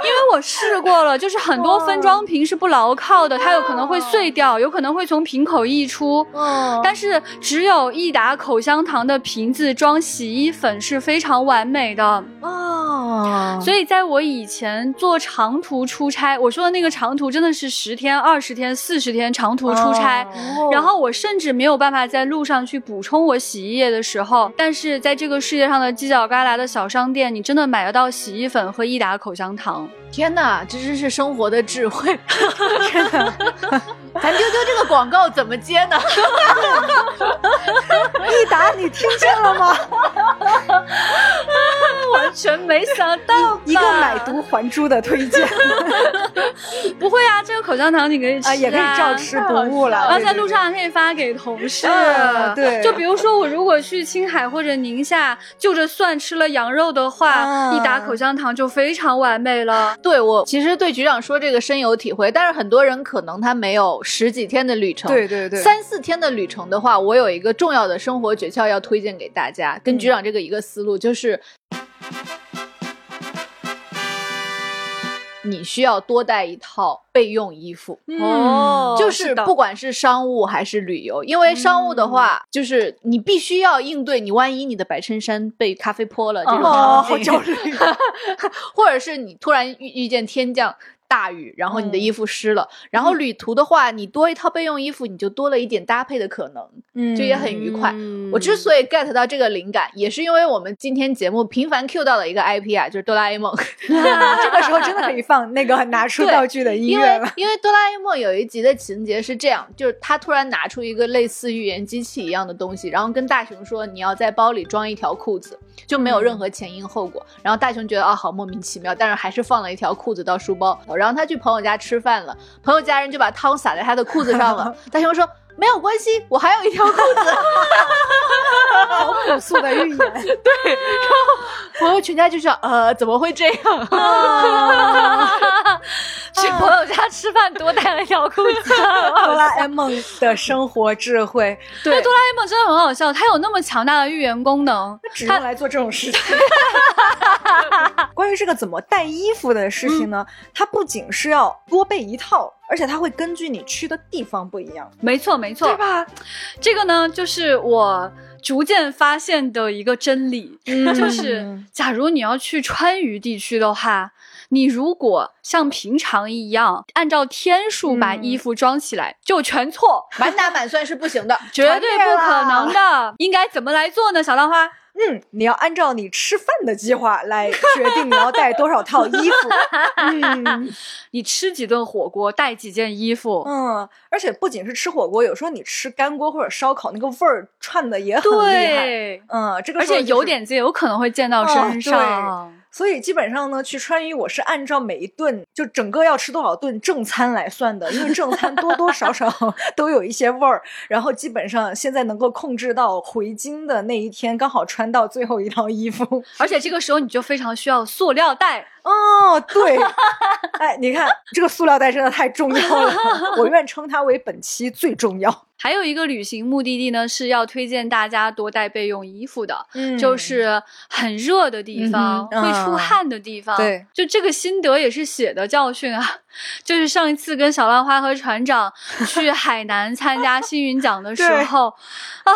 [0.04, 6.26] 因为我试过了，就是很多分装瓶是不牢靠的，它有可能会碎掉，有可能会从瓶口溢出。
[6.34, 12.24] 嗯但是只有益达口香糖的瓶子装洗衣粉是非常完美的。
[12.42, 20.24] 哦，所以在我以前做长途出差，我说的那个长途真的是十天、二十天、四十天长途出差。
[20.24, 29.88] 哦然后我甚至没有办法在路上去补充我洗衣液的时候，但是在这个世界上的犄角旮旯的小商店，你真的买得到洗衣粉和益达口香糖。
[30.12, 32.19] 天哪，这真是生活的智慧！
[32.91, 33.34] 真的，
[34.21, 35.99] 咱丢丢这个广告怎么接呢？
[38.30, 39.76] 益达，你听见了吗？
[42.13, 45.47] 完全没想到一个买椟还珠的推荐
[46.99, 49.97] 不会啊，这个口香糖你可以吃啊，也可以照吃不误了。
[50.08, 51.88] 然后在路上可以发给同事。
[51.88, 59.96] 嗯对就比如说我如果去青海或者宁夏，就着蒜吃了羊肉的话，嗯一打口香糖就非常完美了。
[60.02, 71.39] 对我其实对局长说这个深有体会，但是很多人可能他没有十几天的旅程，对对对三四天的旅程的话，我有一个重要的生活诀窍要推荐给大家，跟局长这个一个思路就是。
[75.43, 87.56] 你需要多带一套备用衣服，哦就是不管是商务还是旅游，因为商务的话，就是你必须要应对你万一你的白衬衫被咖啡泼了这种哦，场景，好焦虑。
[88.73, 90.73] 或者是你突然遇遇见天降
[91.13, 97.91] 大雨，然后你的衣服湿了，然后旅途的话，你多一套备用衣服，你就多了一点搭配的可能，嗯就也很愉快。
[97.93, 103.56] 嗯我之所以 get 到这个灵感，也是因为我们今天节目频繁 Q 到的一个 IP 啊，就是哆啦 A 梦。
[103.88, 107.32] 这个时候真的可以放那个拿出道具的音因为乐了。
[107.36, 117.23] 因为哆啦 A 梦有一集的情节是这样，就是他突然拿出一个类似预言机器一样的东西，然后跟大雄说你要在包里装一条裤子，就没有任何前因后果。
[117.43, 120.80] 然后大雄觉得啊好莫名其妙，但是还是放了一条裤子到书包。
[120.95, 124.74] 然然后他去朋友家吃饭了，朋友家人就把汤洒在他的裤子上了。
[124.89, 127.36] 大熊说没有关系，我还有一条裤子。
[128.89, 131.16] 好朴素的预言， 对，然后
[131.80, 133.58] 朋友全家就说呃怎么会这样？
[136.34, 138.74] 去朋友家吃饭多带了一条裤子。
[138.76, 145.00] 哆啦 A 梦的生活智慧，对，哆啦 A 梦真的很好笑，它有那么强大的预言功能。
[145.13, 146.38] 只用来做这种事情。
[148.13, 150.26] 关于这个怎么带衣服的事情呢？
[150.54, 156.04] 它不仅是要多备一套，而且它会根据你去的地方不一样，没错，没错，对吧？
[156.60, 160.92] 这个呢，就是我逐渐发现的一个真理，嗯。
[160.96, 164.12] 就是假如你要去川渝地区的话，
[164.54, 171.36] 你如果像平常一样按照天数把嗯衣服装起来，就全错，满打满算是不行的。
[171.52, 173.16] 绝对不可能的。
[173.18, 174.22] 应该怎么来做呢？
[174.22, 179.50] 小浪花，嗯，你要按照你吃饭的计划来决定你要带多少套衣服。
[179.98, 180.72] 嗯
[181.12, 183.44] 你吃几顿火锅，带几件衣服。
[183.48, 188.86] 嗯，而且不仅是吃火锅，有时候你吃干锅或者烧烤，那个味儿串的也很厉害。
[188.86, 192.54] 对，嗯，这个而且有点子有可能会溅到身上。
[192.74, 199.32] 所以基本上呢，去川渝我是按照每一顿就整个要吃多少顿正餐来算的，因为正餐多多少少
[199.78, 200.60] 都有一些味儿。
[200.88, 206.24] 然后基本上现在能够控制到回京的那一天，刚好穿到最后一套衣服。
[206.40, 208.68] 而且这个时候你就非常需要塑料袋。
[208.84, 209.78] 哦，对，
[210.60, 212.94] 哎，你看这个塑料袋真的太重要了，
[213.38, 215.46] 我愿称它为本期最重要。
[215.58, 223.56] 还有一个旅行目的地呢，是要推荐大家多带备用衣服的，嗯就是很热的地方，嗯会出汗的地方。
[223.56, 226.18] 对，就这个心得也是血的教训啊。
[226.66, 228.74] 就是上一次跟小浪花和船长
[229.08, 231.68] 去海南参加星云奖的时候
[232.24, 232.34] 啊，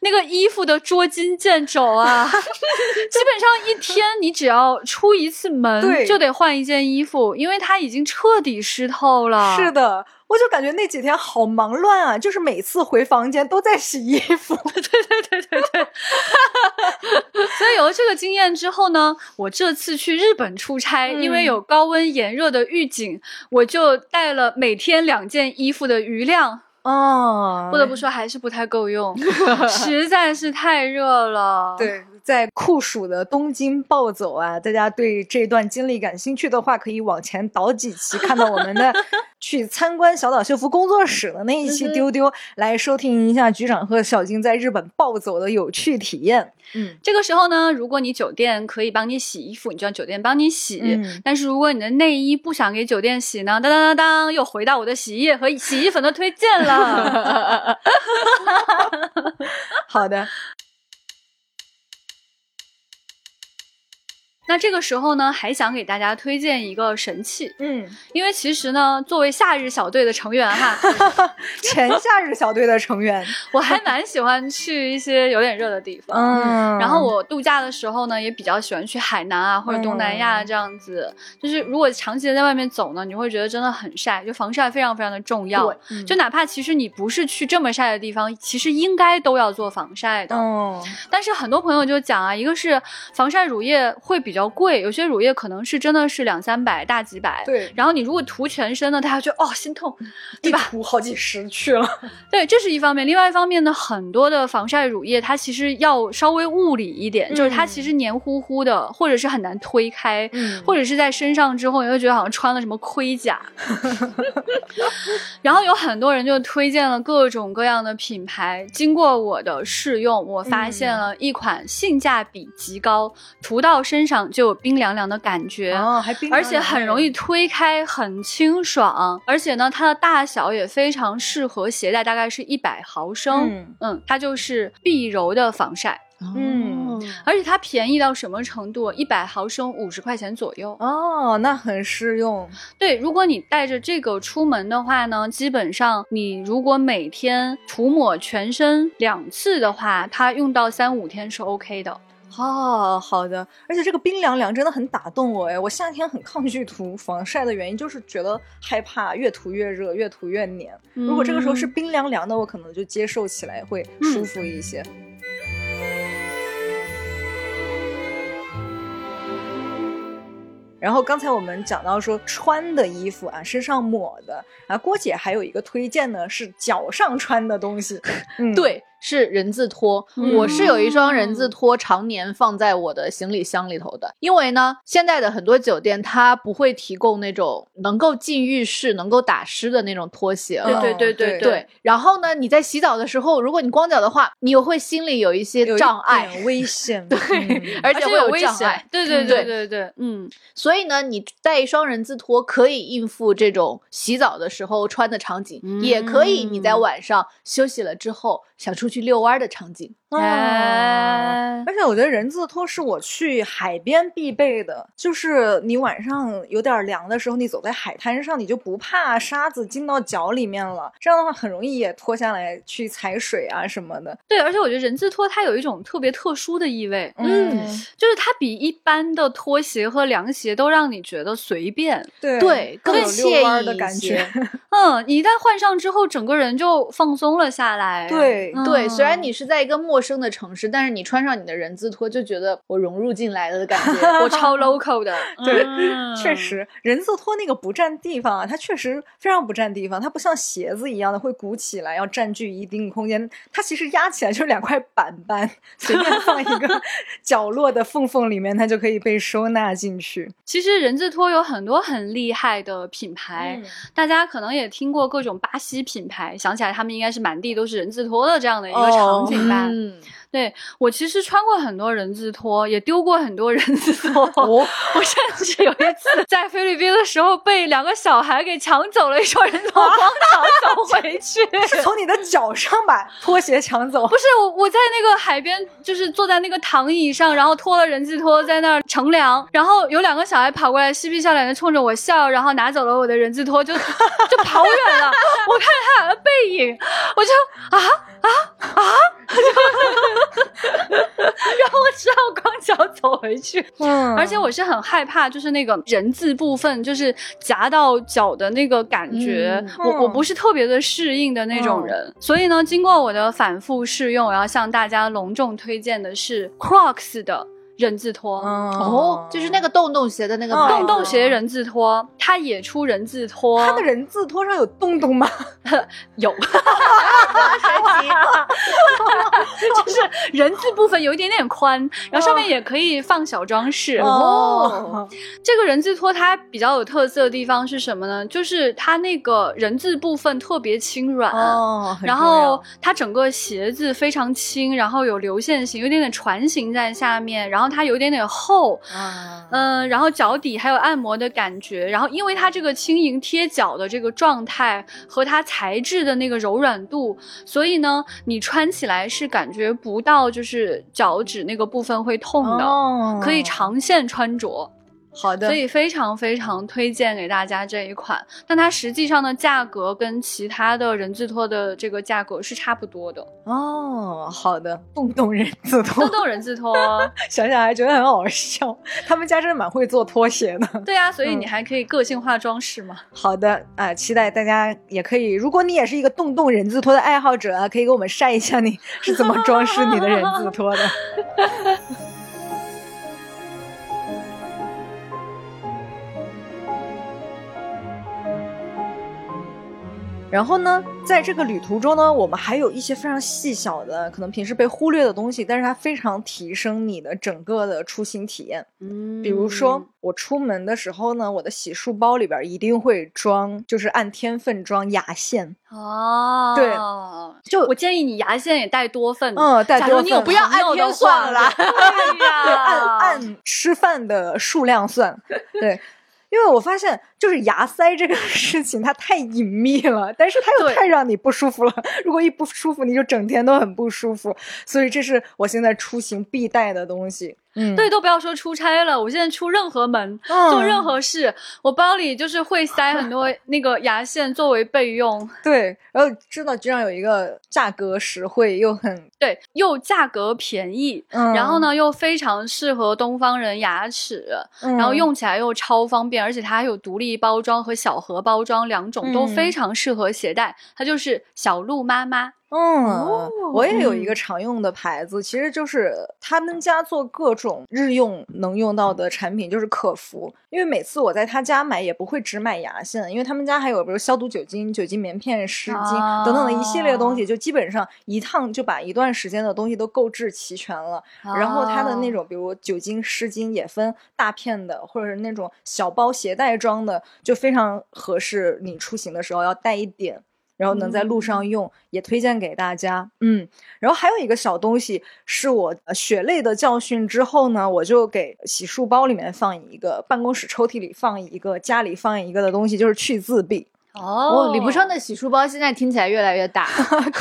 [0.00, 9.56] 那个衣服的捉襟见肘啊， 基本上一天你只要出一次门就得换一件衣服，因为它已经彻底湿透了。
[9.56, 10.06] 是的。
[10.28, 14.54] 我就感觉那几天好忙乱啊，就是每次回房间都在洗衣服。
[14.74, 15.86] 对对对对对
[17.58, 26.60] 所以有了这个经验之后呢，我这次去日本出差，嗯因为有高温炎热的预警，我就带了每天两件衣服的余量。
[26.82, 29.14] 哦不得不说，还是不太够用，
[29.68, 38.94] 实在是太热了。，对，在酷暑的东京暴走啊，大家对这段经历感兴趣的话，可以往前倒几期，看到我们的
[39.40, 46.52] 去参观小岛秀夫工作室的那一期丢丢，来收听一下局长和小金在日本暴走的有趣体验。
[46.74, 50.80] 嗯，这个时候呢，如果你酒店可以帮你洗衣服，你就让酒店帮你洗。
[50.82, 57.78] 嗯但是如果你的内衣不想给酒店洗呢，当当当当，又回到我的洗衣液和洗衣粉的推荐了。
[59.88, 60.26] 好的，
[64.48, 70.76] 那这个时候呢，还想给大家推荐一个神器，嗯，因为其实呢，作为夏日小队的成员哈，
[71.62, 76.16] 前夏日小队的成员， 我还蛮喜欢去一些有点热的地方。
[76.18, 81.14] 嗯，然后我度假的时候呢，也比较喜欢去海南啊或者东南亚嗯这样子。
[81.40, 85.70] 就是如果长期的在外面走呢，你会觉得真的很晒，就防晒非常非常的重要。
[86.06, 90.34] 就哪怕其实你不是去这么晒的地方，其实应该都要做防晒的。
[90.34, 92.80] 嗯，但是很多朋友就讲啊，一个是
[93.12, 97.42] 防晒乳液会比较贵，有些乳液可能是真的是两三百、大几百。
[97.46, 99.96] 对，然后你如果涂全身呢，大家觉得哦心痛，
[100.42, 100.58] 对吧？
[100.70, 101.88] 涂好几十去了。
[102.30, 103.06] 对，这是一方面。
[103.06, 113.40] 另外一方面呢，很多的防晒乳液它其实要稍微物理一点，就是它其实黏糊糊的，或者是很难推开，嗯或者是在身上之后你会觉得好像穿了什么盔甲。
[115.40, 125.74] 然后有很多人就推荐了各种各样的品牌，经过我的试用，我发现了一款性价比极高，涂到身上就有冰凉凉的感觉。
[125.74, 133.66] 哦，还冰而且很容易推开，很清爽，而且呢，它的大小也非常适合携带，大概是一百毫升。
[133.80, 136.00] 嗯它就是碧柔的防晒，
[136.36, 138.92] 嗯而且它便宜到什么程度？
[138.92, 140.76] 一百毫升五十块钱左右。
[140.80, 142.48] 哦，那很适用。
[142.78, 152.00] 对，如果你带着这个出门的话呢，基本上你如果每天涂抹全身两次的话，它用到三五天是 OK 的。
[152.36, 155.58] 哦，好的，而且这个冰凉凉真的很打动我哎！
[155.58, 160.72] 我夏天很抗拒涂防晒的原因就是觉得害怕越涂越热，越涂越黏。
[160.94, 164.82] 如果这个时候是嗯冰凉凉的，我可能就接受起来会舒服一些。
[170.80, 178.00] 然后刚才我们讲到说穿的衣服啊，身上抹的啊，郭姐还有一个推荐呢，是脚上穿的东西。
[178.38, 180.06] 嗯，对，是人字拖。
[180.16, 184.14] 嗯我是有一双人字拖，常年放在我的行李箱里头的。
[184.20, 190.80] 因为呢，现在的很多酒店它不会提供那种能够进浴室、能够打湿的那种拖鞋了。
[190.80, 197.06] 对对对对对对，然后呢，你在洗澡的时候，如果你光脚的话，你又会心里有一些障碍，危险。
[197.08, 198.86] 对嗯而且会有危障碍险。。
[198.90, 209.94] 对对嗯对对对对，嗯，所以呢，你带一双人字拖可以应付这种洗澡的时候穿的场景，也可以你在嗯晚上休息了之后想出出去遛弯的场景。
[210.10, 220.90] 哦哎而且我觉得人字拖是我去海边必备的，就是你晚上有点凉的时候，你走在海滩上，你就不怕沙子进到脚里面了。
[220.98, 224.16] 这样的话，很容易也脱下来去踩水啊什么的。
[224.26, 227.66] 对，而且我觉得人字拖它有一种特别特殊的意味，嗯
[227.98, 232.02] 就是它比一般的拖鞋和凉鞋都让你觉得随便。
[232.20, 234.26] 对对更惬意的感觉。
[234.70, 238.08] 嗯，你一旦换上之后，整个人就放松了下来。
[238.08, 244.06] 对嗯对，虽然你是在一个陌生的城市，但是你穿上你的人字拖，就觉得我融入进来了的感觉。
[244.22, 246.38] 我超 local 的，对嗯确。
[246.38, 250.00] 实，人字拖那个不占地方啊，它确实非常不占地方。
[250.00, 253.28] 它不像鞋子一样的会鼓起来，要占据一定空间。
[253.52, 256.80] 它其实压起来就是两块板板，随便放一个
[257.24, 260.30] 角落的缝缝里面，它就可以被收纳进去。
[260.44, 263.60] 其实人字拖有很多很厉害的品牌，
[263.92, 269.66] 大家可能也听过各种巴西品牌，想起来他们应该是满地都是人字拖的这样的一个场景吧。
[269.68, 269.87] 嗯，
[270.30, 274.30] 对我其实穿过很多人字拖，也丢过很多人字拖。
[274.46, 281.40] 我甚至有一次在菲律宾的时候，被两个小孩给抢走了一双人字拖，光脚走回去。
[281.66, 284.16] 是从你的脚上把拖鞋抢走不。
[284.16, 293.72] 是我，我在那个海边，就是坐在那个躺椅上，然后脱了人字拖在那儿乘凉，然后有两个小孩跑过来，嬉皮笑脸的冲着我笑，然后拿走了我的人字拖，就
[294.28, 295.10] 就跑远了。
[295.46, 296.78] 我看他俩的背影，
[297.16, 297.30] 我就
[297.70, 297.78] 啊
[298.20, 298.28] 啊
[298.74, 298.82] 啊，
[300.88, 303.64] 然后我只好光脚走回去。
[303.78, 312.12] 嗯而且我是很害怕，就是那个人字部分，就是夹到脚的那个感觉，嗯我我不是特别的适应的那种人。
[312.18, 317.46] 所以呢，经过我的反复试用，我要向大家隆重推荐的是 Crocs 的
[317.78, 318.38] 人字拖。
[318.40, 325.28] 哦，就是那个洞洞鞋的那个洞洞鞋人字拖，它也出人字拖，它的人字拖上有洞洞吗？
[326.16, 326.34] 有，
[329.76, 330.00] 就是
[330.32, 331.78] 人字部分有一点点宽，
[332.10, 333.98] 然后上面也可以放小装饰。
[333.98, 335.08] 哦，
[335.42, 338.26] 这个人字拖它比较有特色的地方是什么呢？
[338.26, 364.70] 就是它那个人字部分特别轻软，哦，然后它整个鞋子非常轻，然后有流线型，有一点点船型在下面，然后它有一点点厚，啊，嗯、然后脚底还有按摩的感觉，然后因为它这个轻盈贴脚的这个状态和它材质的那个柔软度，所以呢，你穿起来是感觉不到就是脚趾那个部分会痛的，哦可以长线穿着。
[365.20, 373.20] 好的，所以非常非常推荐给大家这一款，但它实际上的价格跟其他的人字拖的这个价格是差不多的。
[373.44, 376.76] 哦，好的，洞洞人字拖洞，洞人字拖，
[377.28, 378.76] 想想还觉得很好笑。
[379.06, 380.82] 他们家真的蛮会做拖鞋的。
[380.86, 382.96] 对啊，所以嗯你还可以个性化装饰嘛。
[383.12, 390.78] 好的啊、期待大家也可以，如果你也是一个洞洞人字拖的爱好者啊，可以给我们晒一下你是怎么装饰你的人字拖的。
[400.30, 408.66] 然后呢，在这个旅途中呢，我们还有一些非常细小的，可能平时被忽略的东西，但是它非常提升你的整个的出行体验。
[408.80, 415.56] 嗯比如说，我出门的时候呢，我的洗漱包里边一定会装，就是按天份装牙线。
[415.70, 416.74] 哦，对，
[417.50, 419.34] 就我建议你牙线也带多份。
[419.34, 425.18] 嗯带假如多份你有不要按天算了啦对对，按，按吃饭的数量算，
[425.58, 425.80] 对。
[426.30, 431.74] 因为我发现，就是牙塞这个事情，它太隐秘了，但是它又太让你不舒服了。
[432.04, 434.36] 如果一不舒服，你就整天都很不舒服。
[434.66, 437.36] 所以这是我现在出行必带的东西。
[437.54, 445.28] 嗯，对，都不要说出差了，我现在出任何门、嗯做任何事，我包里就是会塞很多 那个牙线作为备用。
[445.42, 454.26] 对，然后知道居然有一个价格实惠又很，对，又价格便宜，嗯然后呢又非常适合东方人牙齿，
[454.62, 460.56] 嗯然后用起来又超方便，而且它还有独立包装和小盒包装两种，都嗯非常适合携带。
[460.76, 462.34] 它就是小鹿妈妈。
[462.50, 470.32] 嗯，我也有一嗯个常用的牌子，其实就是他们家做各种日用能用到的产品，就是可服。
[470.48, 481.04] 因为每次我在他家买，也不会只买牙线，因为他们家还有比如消毒酒精、酒精棉片、湿巾等等的一系列东西，就基本上一趟就把一段时间的东西都购置齐全了。
[481.22, 490.22] 然后它的那种，比如酒精、湿巾也分大片的，或者是那种小包携带装的，就非常合适你出行的时候要带一点。
[490.58, 493.10] 然后能在路上用，也推荐给大家。
[493.20, 493.48] 嗯，
[493.80, 503.66] 然后还有一个小东西，是我呃血泪的教训之后呢，我就给洗漱包里面放一个，办公室抽屉里放一个，家里放一个的东西，就是去渍笔。
[503.94, 506.66] 哦哦，李不生的洗漱包现在听起来越来越大，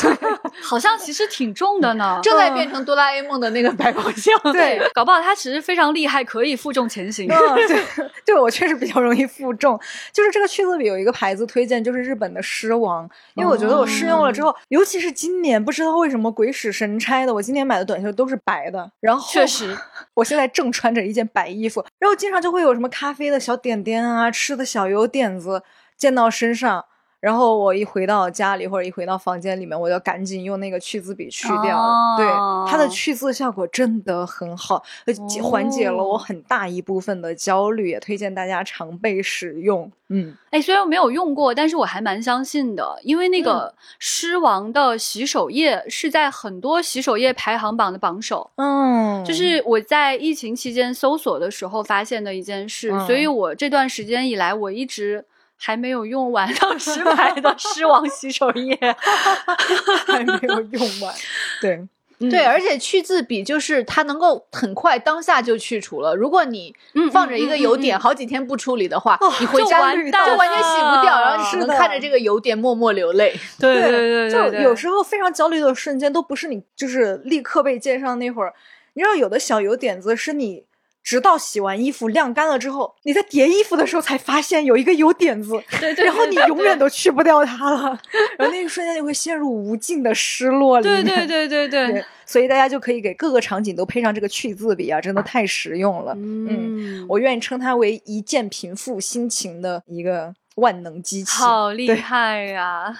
[0.62, 2.20] 好像其实挺重的呢。
[2.24, 4.34] 正在变成哆啦 A 梦的那个百宝箱。
[4.54, 7.28] 对，搞不好它其实非常厉害，可以负重前行。
[7.32, 9.80] 嗯， 对，对我确实比较容易负重。
[10.14, 19.76] 就是这个去渍笔有一个牌子推荐，就是日本的狮王，因为我觉得我试用了之后，尤其是今年，不知道为什么鬼使神差的，我今年买的短袖都是白的，然后确实，
[20.14, 25.64] 我现在正穿着一件白衣服，然后经常就会有什么咖啡的小点点啊，吃的小油点子
[25.98, 26.86] 溅到身上。
[27.20, 31.76] 然后我一回到家里或者一回到房间里面，我就赶紧用那个去渍笔去掉。
[31.76, 32.28] 哦对，
[32.72, 39.92] 它的去渍效果真的很好，呃缓解了我很大一部分的焦虑，也推荐大家常备使用。
[40.10, 48.52] 嗯，哎，虽然我没有用过，但是我还蛮相信的，因为那嗯个狮王的洗手液是在很多洗手液排行榜的榜首。
[48.58, 55.26] 嗯，就是我在疫情期间搜索的时候发现的一件事，嗯所以我这段时间以来，我一直
[55.58, 58.78] 还没有用完当时买的 狮王洗手液。
[60.08, 61.14] 还没有用完。
[61.62, 61.76] 对，
[62.20, 66.16] 嗯对，而且去渍笔就是它能够很快当下就去除了。
[66.16, 73.36] 如果你嗯放着一个油点好几天不处理的话，哦你回家就完绿就完全洗不掉，然后你只能看着这个油点默默流泪。
[73.60, 78.54] 对，就有时候非常焦虑的瞬间，都不是你就是立刻被溅上那会儿。
[78.94, 80.64] 你知道，有的小油点子是你
[81.08, 87.98] 直到洗完衣服晾干了之后，你在叠衣服的时候才发现有一个油点子，对对，然后你永远都去不掉它了。
[88.38, 90.84] 然后那一瞬间你会陷入无尽的失落里。
[90.84, 96.14] 对对对对对，所以大家就可以给各个场景都配上这个去渍笔啊，真的太实用了。
[96.18, 101.32] 嗯，我愿意称它为一键平复心情的一个万能机器。
[101.38, 102.94] 好厉害呀、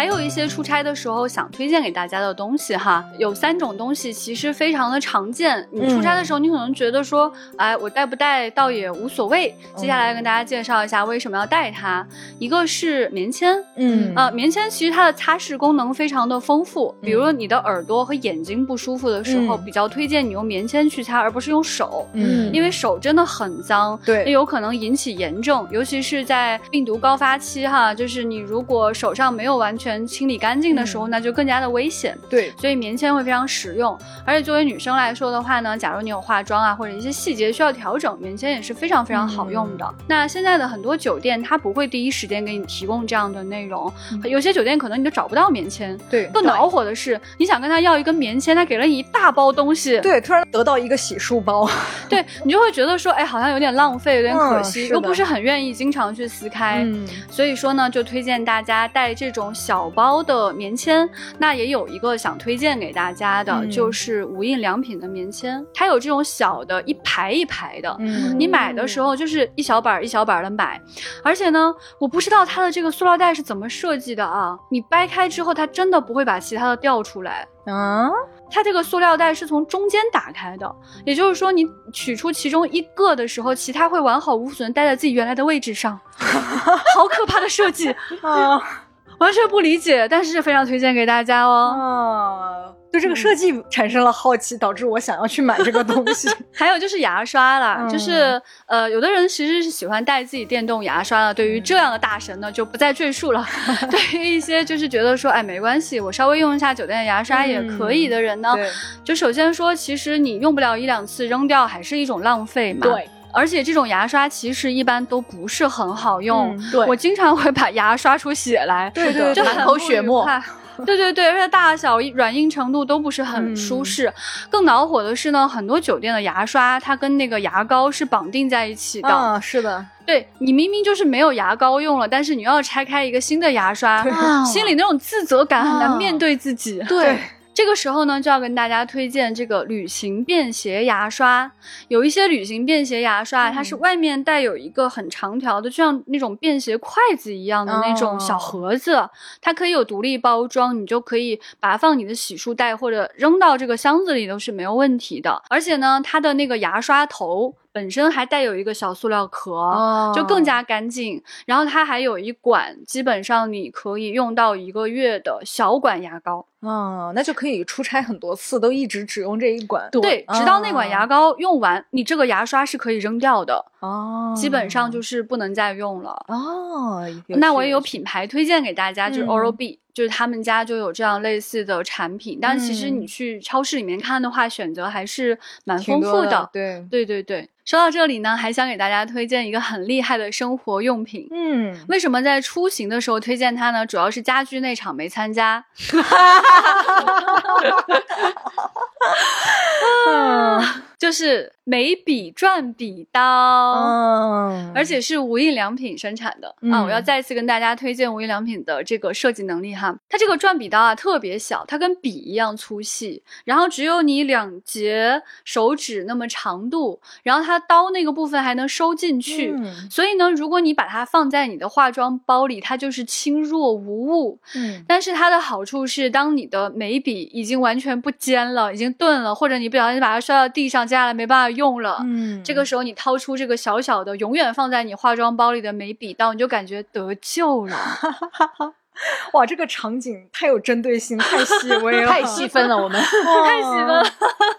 [0.00, 5.68] 还有一些出差的时候想推荐给大家的东西哈，有三种东西其实非常的常见。
[5.70, 9.54] 你出差的时候，你可能觉得说，哎，我带不带倒也无所谓。
[9.76, 12.06] 接下来跟大家介绍一下为什么要带它。
[12.38, 22.08] 一个是棉签，嗯啊，棉签其实它的擦拭功能非常的丰富，比如你的耳朵和眼睛不舒服的时候，嗯比较推荐你用棉签去擦，而不是用手。
[22.14, 31.10] 嗯因为手真的很脏，对也有可能引起炎症，尤其是在病毒高发期哈，就是你如果手上没有完全清理干净的时候，嗯。
[31.10, 32.16] 那就更加的危险。
[32.28, 39.94] 对，所以棉签会非常实用，而且作为女生来说的话呢，假如你有化妆啊或者一些细节需要调整，棉签也是非常非常好用的。
[40.06, 43.92] 那现在的很多酒店它不会第一时间给你提供这样的内容，
[44.24, 45.98] 有些酒店可能你都找不到棉签。
[46.08, 51.68] 对，更恼火的是，你想跟他要一根棉签，他给了你一大包东西，对，突然得到一个洗漱包，
[52.08, 56.82] 对你就会觉得说，哎，好像有点浪费，有点可惜，嗯又不是很愿意经常去撕开。
[56.84, 57.08] 嗯。
[57.28, 61.08] 所以说呢，就推荐大家带这种小包的棉签。
[61.38, 67.96] 那也有一个想推荐给大家的，嗯就是无印良品的棉签，它有这种小的，一排一排的。
[68.00, 70.80] 嗯你买的时候就是一小板儿一小板儿的买，
[71.22, 74.58] 而且呢，我不知道它的这个塑料袋是怎么设计的啊！
[74.70, 77.46] 你掰开之后，它真的不会把其他的掉出来。
[77.66, 78.10] 嗯，
[78.50, 80.74] 它这个塑料袋是从中间打开的，
[81.04, 87.90] 也就是说，你取出其中一个的时候，其他会完好无损待在自己原来的位置上， 好可怕的设计，
[88.22, 88.60] 啊
[89.20, 91.76] 完全不理解，但是非常推荐给大家哦。
[91.78, 92.76] 啊！
[92.92, 96.28] 对这个设计产生了好奇，导致我想要去买这个东西。
[96.52, 103.46] 还有就是牙刷啦，嗯就是呃，有的人其实是喜欢带自己电动牙刷的，对于这样的大神呢，就不再赘述了。
[103.88, 108.68] 对于一些就是觉得说，哎，没关系，我稍微用一下酒店的牙刷也可以的人呢，对，
[109.04, 112.80] 就首先说，其实你用不了一两次扔掉，还是一种浪费嘛。。
[112.88, 120.28] 对而且这种牙刷其实一般都不是很好用，嗯对我经常会把牙刷出血来，对对对就很满口血沫。
[120.86, 124.10] 对对对，而且大小、软硬程度都不是很舒适。
[124.48, 129.08] 更恼火的是呢，很多酒店的牙刷它跟那个牙膏是绑定在一起的。
[129.10, 136.82] 啊，是的，对你明明就是没有牙膏用了，但是你又要拆开一个新的牙刷，啊心里那种自责感很难啊面对自己。
[136.88, 137.18] 对，
[137.52, 141.50] 这个时候呢，就要跟大家推荐这个旅行便携牙刷。
[141.88, 149.08] 有一些旅行便携牙刷，它是外面带有一个很长条的，就像那种便携筷子一样的那种小盒子，
[149.42, 155.42] 它可以有独立包装，你就可以把它放你的洗漱袋或者扔到这个箱子里都是没有问题的。
[155.50, 159.52] 而且呢，它的那个牙刷头本身还带有一个小塑料壳。
[159.52, 166.46] 哦就更加干净，然后它还有一管，基本上你可以用到一个月的小管牙膏。
[166.60, 169.88] 哦，那就可以出差很多次，都一直只用这一管。
[169.90, 176.10] 对，直到那管牙膏用完，你这个牙刷是可以扔掉的，哦，基本上就是不能再用了。
[176.28, 182.38] 哦，那我也有品牌推荐给大家，就是嗯 Oral B，、就是他们家就有这样类似的产品。
[182.40, 191.28] 但其实嗯你去超市里面看的话，选择还是蛮丰富的对，对对对，说到这里呢，还想给大家推荐一个很厉害的生活用品。
[191.30, 193.84] 嗯，为什么在出行的时候推荐它呢？
[193.86, 195.64] 主要是家居那场没参加，
[200.08, 200.62] 嗯
[201.00, 203.20] 就是眉笔转笔刀。
[203.20, 206.54] 嗯，而且是无印良品生产的、啊！
[206.60, 209.96] 嗯我要再次跟大家推荐无印良品的这个设计能力哈。
[210.10, 219.54] 它这个转笔刀啊特别小，它跟笔一样粗细，然后只有你两节手指那么长度，然后它刀那个部分还能收进去。
[219.56, 224.38] 嗯所以呢，如果你把它放在你的化妆包里，它就是轻若无物。
[224.54, 237.76] 嗯但是它的好处是，当你的眉笔已经完全不尖了，已经钝了，或者你不小心把它摔到地上，接下来没办法用了，嗯，这个时候你掏出这个小小的、永远放在你化妆包里的眉笔刀，你就感觉得救了。
[239.32, 244.02] 哇，这个场景太有针对性，太细 微了，太细分了，我们 太细分了。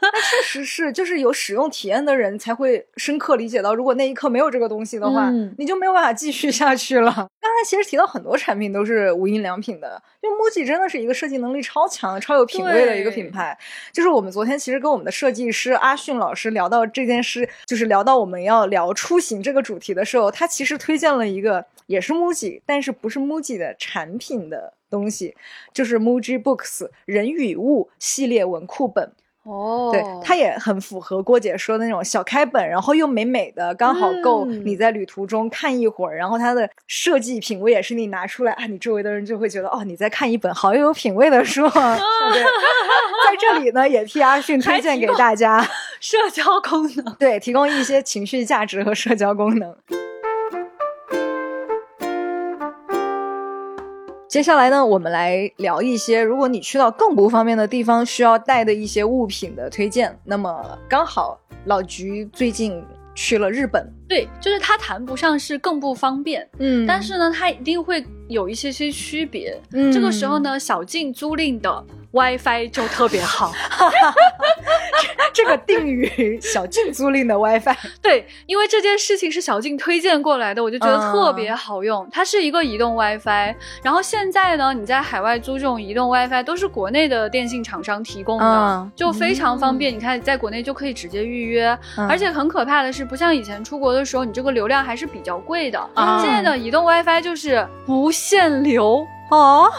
[0.01, 7.11] 那确实是，就是有使用体验的人才会深刻理解到，如果那一刻没有这个东西的话，嗯你就没有办法继续下去了。
[7.13, 13.57] 刚才其实提到很多产品都是无印良品的，因为 MUJI 真的是一个设计能力超强、超有品味的一个品牌。
[13.91, 25.35] 就是我们昨天其实跟我们的设计师阿迅老师聊到这件事，就是聊到我们要聊出行这个主题的时候，他其实推荐了一个也是 MUJI，但是不是 MUJI 的产品的东西，
[25.73, 29.11] 就是 MUJI Books 人与物系列文库本。
[29.43, 36.15] 哦对，它也很符合郭姐说的那种小开本，然后又美美的，刚好够嗯你在旅途中看一会儿。
[36.15, 41.65] 然后它的设计品味也是你拿出来啊，你周围的人就会觉得哦，你在看一本好有品味的书。
[41.73, 41.97] 啊
[42.31, 45.67] 对，在这里呢，也替阿迅推荐给大家，
[45.99, 47.15] 社交功能。
[47.15, 49.75] 对，提供一些情绪价值和社交功能。
[54.31, 60.17] 接下来呢，我们来聊一些如果你去到更不方便的地方需要带的一些物品的推荐。
[60.23, 62.81] 那么刚好老菊最近
[63.13, 69.61] 去了日本，对，就是它谈不上是更不方便，嗯但是呢，它一定会有一些些区别。
[69.73, 73.51] 嗯这个时候呢，小静租赁的 WiFi 就特别好。
[75.33, 82.07] 这个定语小静租赁的 WiFi， 对，因为这件事情是小静推荐过来的，我就觉得嗯特别好用。
[82.11, 89.93] 它是一个移动 WiFi，然后现在呢，你在海外租这种移动 WiFi 都是国内的电信厂商提供的，嗯就非常方便。
[89.93, 95.79] 你看，在国内就可以直接预约，嗯而且很可怕的是，不像以前出国的时候，你这个流量还是比较贵的。
[95.95, 99.07] 啊现在的移动 WiFi 就是不限流。
[99.29, 99.71] 哦，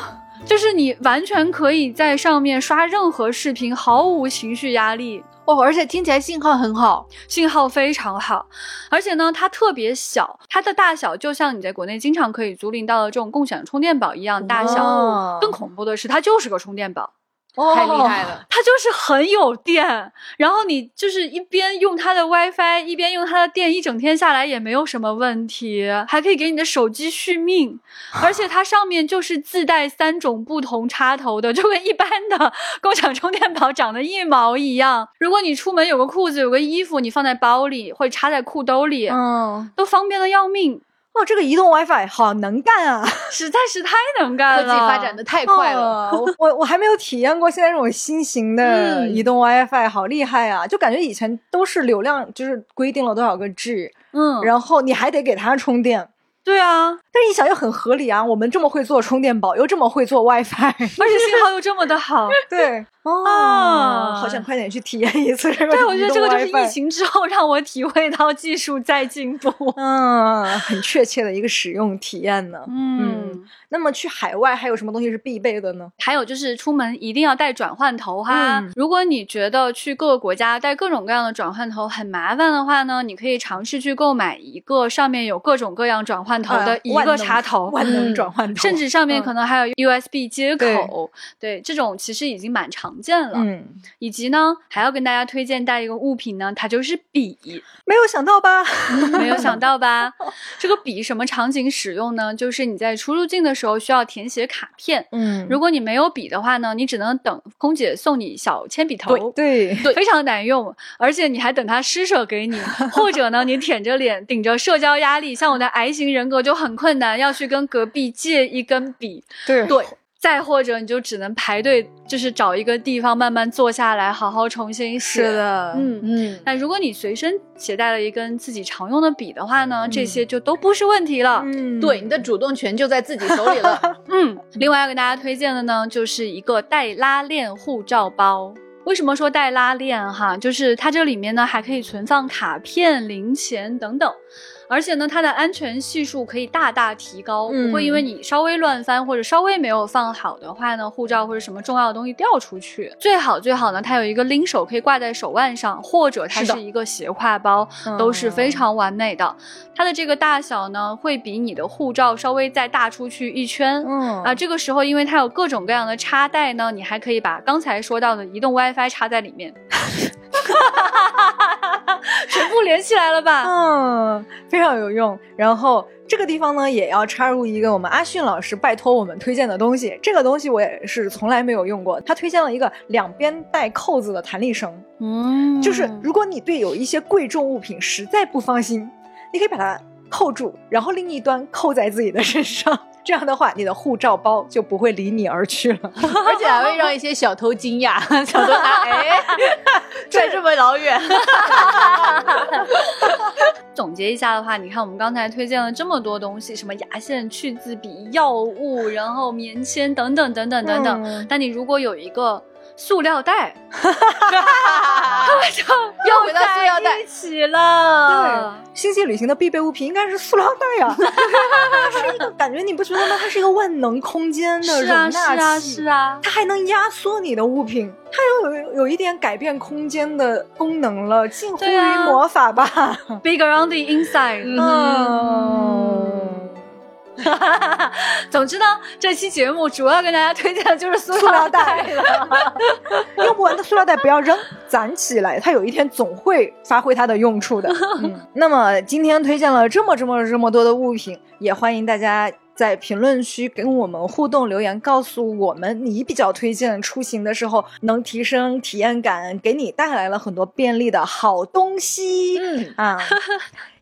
[0.44, 7.06] 就是你完全可以在上面刷任何视频，毫无情绪压力，哦，而且听起来信号很好。
[7.26, 8.46] 信号非常好，
[8.90, 14.84] 而且呢，它特别小，它的大小就像你在国内经常可以租赁到的这种共享充电宝一样大小。
[14.84, 17.14] 哦更恐怖的是，它就是个充电宝，
[17.54, 18.44] 太厉害了！
[18.48, 27.78] 它就是很有电，然后你就是一边用它的 WiFi，一边用它的电，一整天下来也没有什么问题，还可以给你的手机续命，
[28.22, 35.08] 而且它上面就是自带三种不同插头的，就跟一般的 共享充电宝长得一毛一样。
[35.18, 40.80] 如果你出门有个裤子、有个衣服，你放在包里或者插在裤兜里，嗯，都方便的要命，
[41.14, 43.06] 哦，这个移动 WiFi 好能干啊！
[43.30, 44.72] 实在是太能干了科。
[44.72, 46.08] 技发展的太快了。
[46.10, 50.66] 哦我我我还没有体验过现在这种新型的嗯移动 WiFi，好厉害啊！
[50.66, 56.08] 就感觉以前都是流量就是规定了多少个 G，嗯，然后你还得给它充电。
[56.44, 62.28] 对啊，但是一想又很合理啊，我们这么会做充电宝，又这么会做 WiFi，而且信号又这么的好。
[62.50, 65.72] 对哦，啊好想快点去体验一次这个。
[65.76, 66.68] 对，我觉得这个就是疫。
[66.68, 69.50] 情之后让我体会到技术在进步。
[69.76, 72.58] 嗯，很确切的一个使用体验呢。
[72.68, 75.90] 嗯，那么去海外还有什么东西是必备的呢？
[75.98, 78.60] 还有就是出门一定要带转换头哈。
[78.60, 87.68] 嗯如果你觉得去各个国家带各种各样的转换头很麻烦的话呢，你可以尝试去购买一个上面有各种各样转换头的一个呃万能插头。
[87.70, 93.32] 万能嗯转换头，甚至上面嗯可能还有 USB 接对口，对这种其实已经蛮常见了。
[93.36, 93.64] 嗯，
[93.98, 97.38] 以及呢，还要跟大家推荐带一个物品呢，它就是笔。
[97.84, 98.64] 没有想到吧？
[99.18, 100.12] 没有想到吧？
[100.58, 102.34] 这个笔什么场景使用呢？
[102.34, 109.30] 就是你在出入境的时候需要填写卡片，嗯如果你没有笔的话呢，你只能等空姐送你小铅笔头。
[109.32, 112.58] 对对 非常难用，而且你还等他施舍给你，
[112.92, 119.84] 或者呢，你舔着脸顶着社交压力，像我的 I 型人格就很困难，要去跟隔壁借一根笔，对对，
[120.22, 125.24] 再或者你就只能排队，就是找一个地方慢慢坐下来，好好重新写。
[125.24, 126.00] 是，的，嗯。
[126.04, 131.42] 嗯，那如果你随身携带了一根自己常用的笔的话呢，这些就都不是问题了。
[131.44, 133.80] 嗯，对，你的主动权就在自己手里了。
[134.10, 138.54] 嗯，另外要给大家推荐的呢，就是一个带拉链护照包。
[138.84, 140.36] 为什么说带拉链哈？
[140.36, 144.12] 就是它这里面呢还可以存放卡片、零钱等等，
[144.72, 152.90] 而且呢它的安全系数可以大大提高，嗯不会因为你稍微乱翻或者稍微没有放好的话呢，护照或者什么重要的东西掉出去。
[152.98, 157.68] 最好最好呢，它有一个拎手可以挂在手腕上，或者它是一个斜挎包，
[157.98, 159.36] 都是非常完美的。
[159.74, 163.84] 它的这个大小呢，会比你的护照稍微再大出去一圈。
[163.86, 169.52] 嗯啊，这个时候因为它有各种各样的插袋呢，你还可以把刚才说到的移动 WiFi 插在里面，
[172.28, 173.44] 全部连起来了吧？
[173.46, 175.18] 嗯，非常有用。
[175.36, 179.98] 然后这个地方呢，也要插入一个我们阿迅老师拜托我们推荐的东西。
[180.02, 188.90] 这个东西我也是从来没有用过，他推荐了一个两边带扣子的弹力绳，嗯就是如果你对有一些贵重物品实在不放心，
[189.32, 189.78] 你可以把它
[190.08, 192.78] 扣住，然后另一端扣在自己的身上。
[193.04, 195.78] 这样的话，你的护照包就不会离你而去了。
[196.26, 199.20] 而且还会让一些小偷惊讶，小偷拿哎，
[200.08, 201.00] 拽这么老远，
[203.74, 211.02] 总结一下的话，你看我们刚才推荐了这么多东西，什么牙线、去渍笔、药物，然后棉签等等等等等等。
[211.04, 212.42] 嗯但你如果有一个
[212.84, 215.62] 塑料袋， 就
[216.10, 218.56] 又回到塑料袋 在一起了。
[218.74, 223.16] 对，星际旅行的必备物品应该是塑料袋呀、它 是一个感觉，你不觉得吗？
[223.20, 226.18] 它是一个万能空间的容是啊，纳器，是啊，是啊。
[226.24, 232.66] 它还能压缩你的物品，它又有有一点改变空间的功能了，近乎于魔法吧。
[233.22, 234.42] Big around the inside。
[234.44, 235.91] 嗯，
[238.30, 238.64] 总之呢，
[238.98, 242.28] 这期节目主要跟大家推荐的就是塑塑料料袋袋了。
[243.24, 244.36] 用不完的塑料袋不要扔，
[244.66, 247.72] 攒起来，它有一天总会发挥它的用处的。
[248.02, 262.38] 嗯，那么今天推荐了这么这么这么多的物品，也欢迎大家在评论区跟我们互动留言，告诉我们你比较推荐出行的时候能提升体验感，给你带来了很多便利的好东西。
[262.38, 262.98] 嗯啊，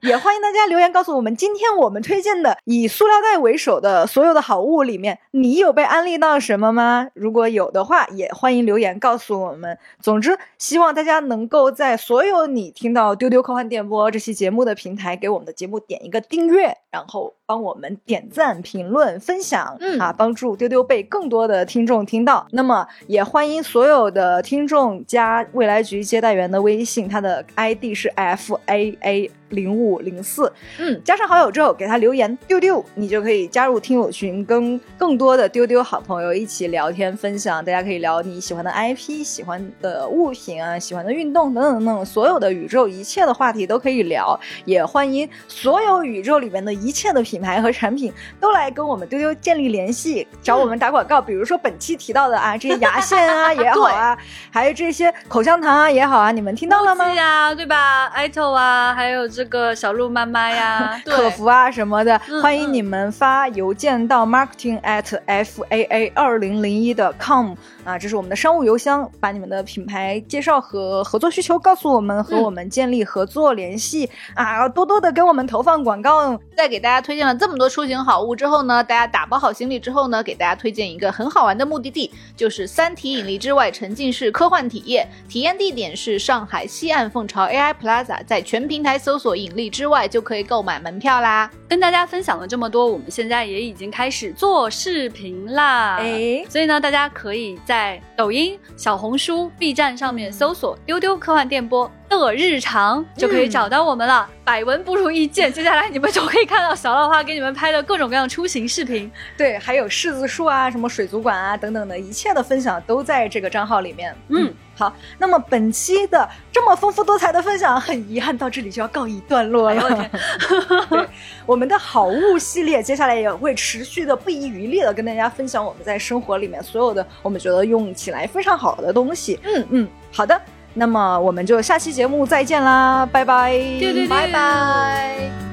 [0.03, 7.09] 也欢迎大家留言告诉我们，今天我们推荐的以塑料袋为首的所有的好物里面，你有被安利到什么吗？
[7.15, 9.77] 如果有的话，也欢迎留言告诉我们。
[10.01, 22.47] 总之，希望大家能够在所有你听到《丢丢科幻电波》这期节目的平台，给我们的节目点一个订阅，然后帮我们点赞、评论、分享，嗯啊，帮助丢丢被更多的听众听到。
[22.53, 37.65] 那么，也欢迎所有的听众加未来局接待员的微信，他的 ID 是 F A A 零五零四，嗯，加上好友之后给他留言丢丢，你就可以加入听友群，跟更多的丢丢好朋友一起聊天分享。
[37.65, 44.39] 大家可以聊你喜欢的 IP、喜欢的物品啊、喜欢的运动等等等等，所有的宇宙一切的话题都可以聊。
[44.65, 51.21] 也欢迎所有宇宙里面的一切的品牌和产品都来跟我们丢丢建立联系，找我们打广告。
[51.21, 54.17] 比如说本期提到的啊，这些牙线啊也好啊，
[54.51, 57.05] 还有这些口香糖啊也好啊，你们听到了吗？
[57.05, 58.07] 对呀啊，对吧？
[58.07, 76.39] 艾特啊，还有这个小鹿妈妈呀， 对客服啊什么的，嗯欢迎你们发邮件到 marketing at f a a 二零零一的 com 啊，这是我们的商务邮箱，把你们的品牌介绍和合作需求告诉我们，和嗯我们建立合作联系、啊，多多的给我们投放广告。
[76.57, 85.09] 在给大家推荐了这么多出行好物之后呢，大家打包好行李之后呢，给大家推荐一个很好玩的目的地，就是三体引力之外沉浸式科幻体验。
[85.29, 91.51] 体验地点是上海西岸凤巢 AI Plaza，在全平台搜索“引力之外”就可以购买门票啦。
[91.69, 95.97] 跟大家分享了这么多，我们现在也已经开始做视频啦。
[95.99, 104.29] 哎所以呢，大家可以在抖音、小红书、B 站上面搜索“丢丢科幻电波”的日常，就可以找到我们了。
[104.45, 109.11] 百闻不如一见， 接下来你们就可以看到小浪花给你们拍的各种各样出行视频。
[109.37, 114.13] 对，还有柿子树啊，什么水族馆啊等等的一切的分享都在这个账号里面。
[114.29, 119.77] 嗯，好，那么本期的这么丰富多彩的分享，很遗憾到这里就要告一段落了。
[119.77, 120.11] 哎呦我天
[120.91, 121.09] 对，
[121.47, 129.39] 我们的好物系列接下来也会持续的不遗余力的跟大家分享我们在生活里面所有的我们觉得用起来非常好的东西。
[129.45, 130.41] 嗯嗯，好的，
[130.75, 135.50] 那么我们就下期节目再见啦，拜拜，对对对拜拜。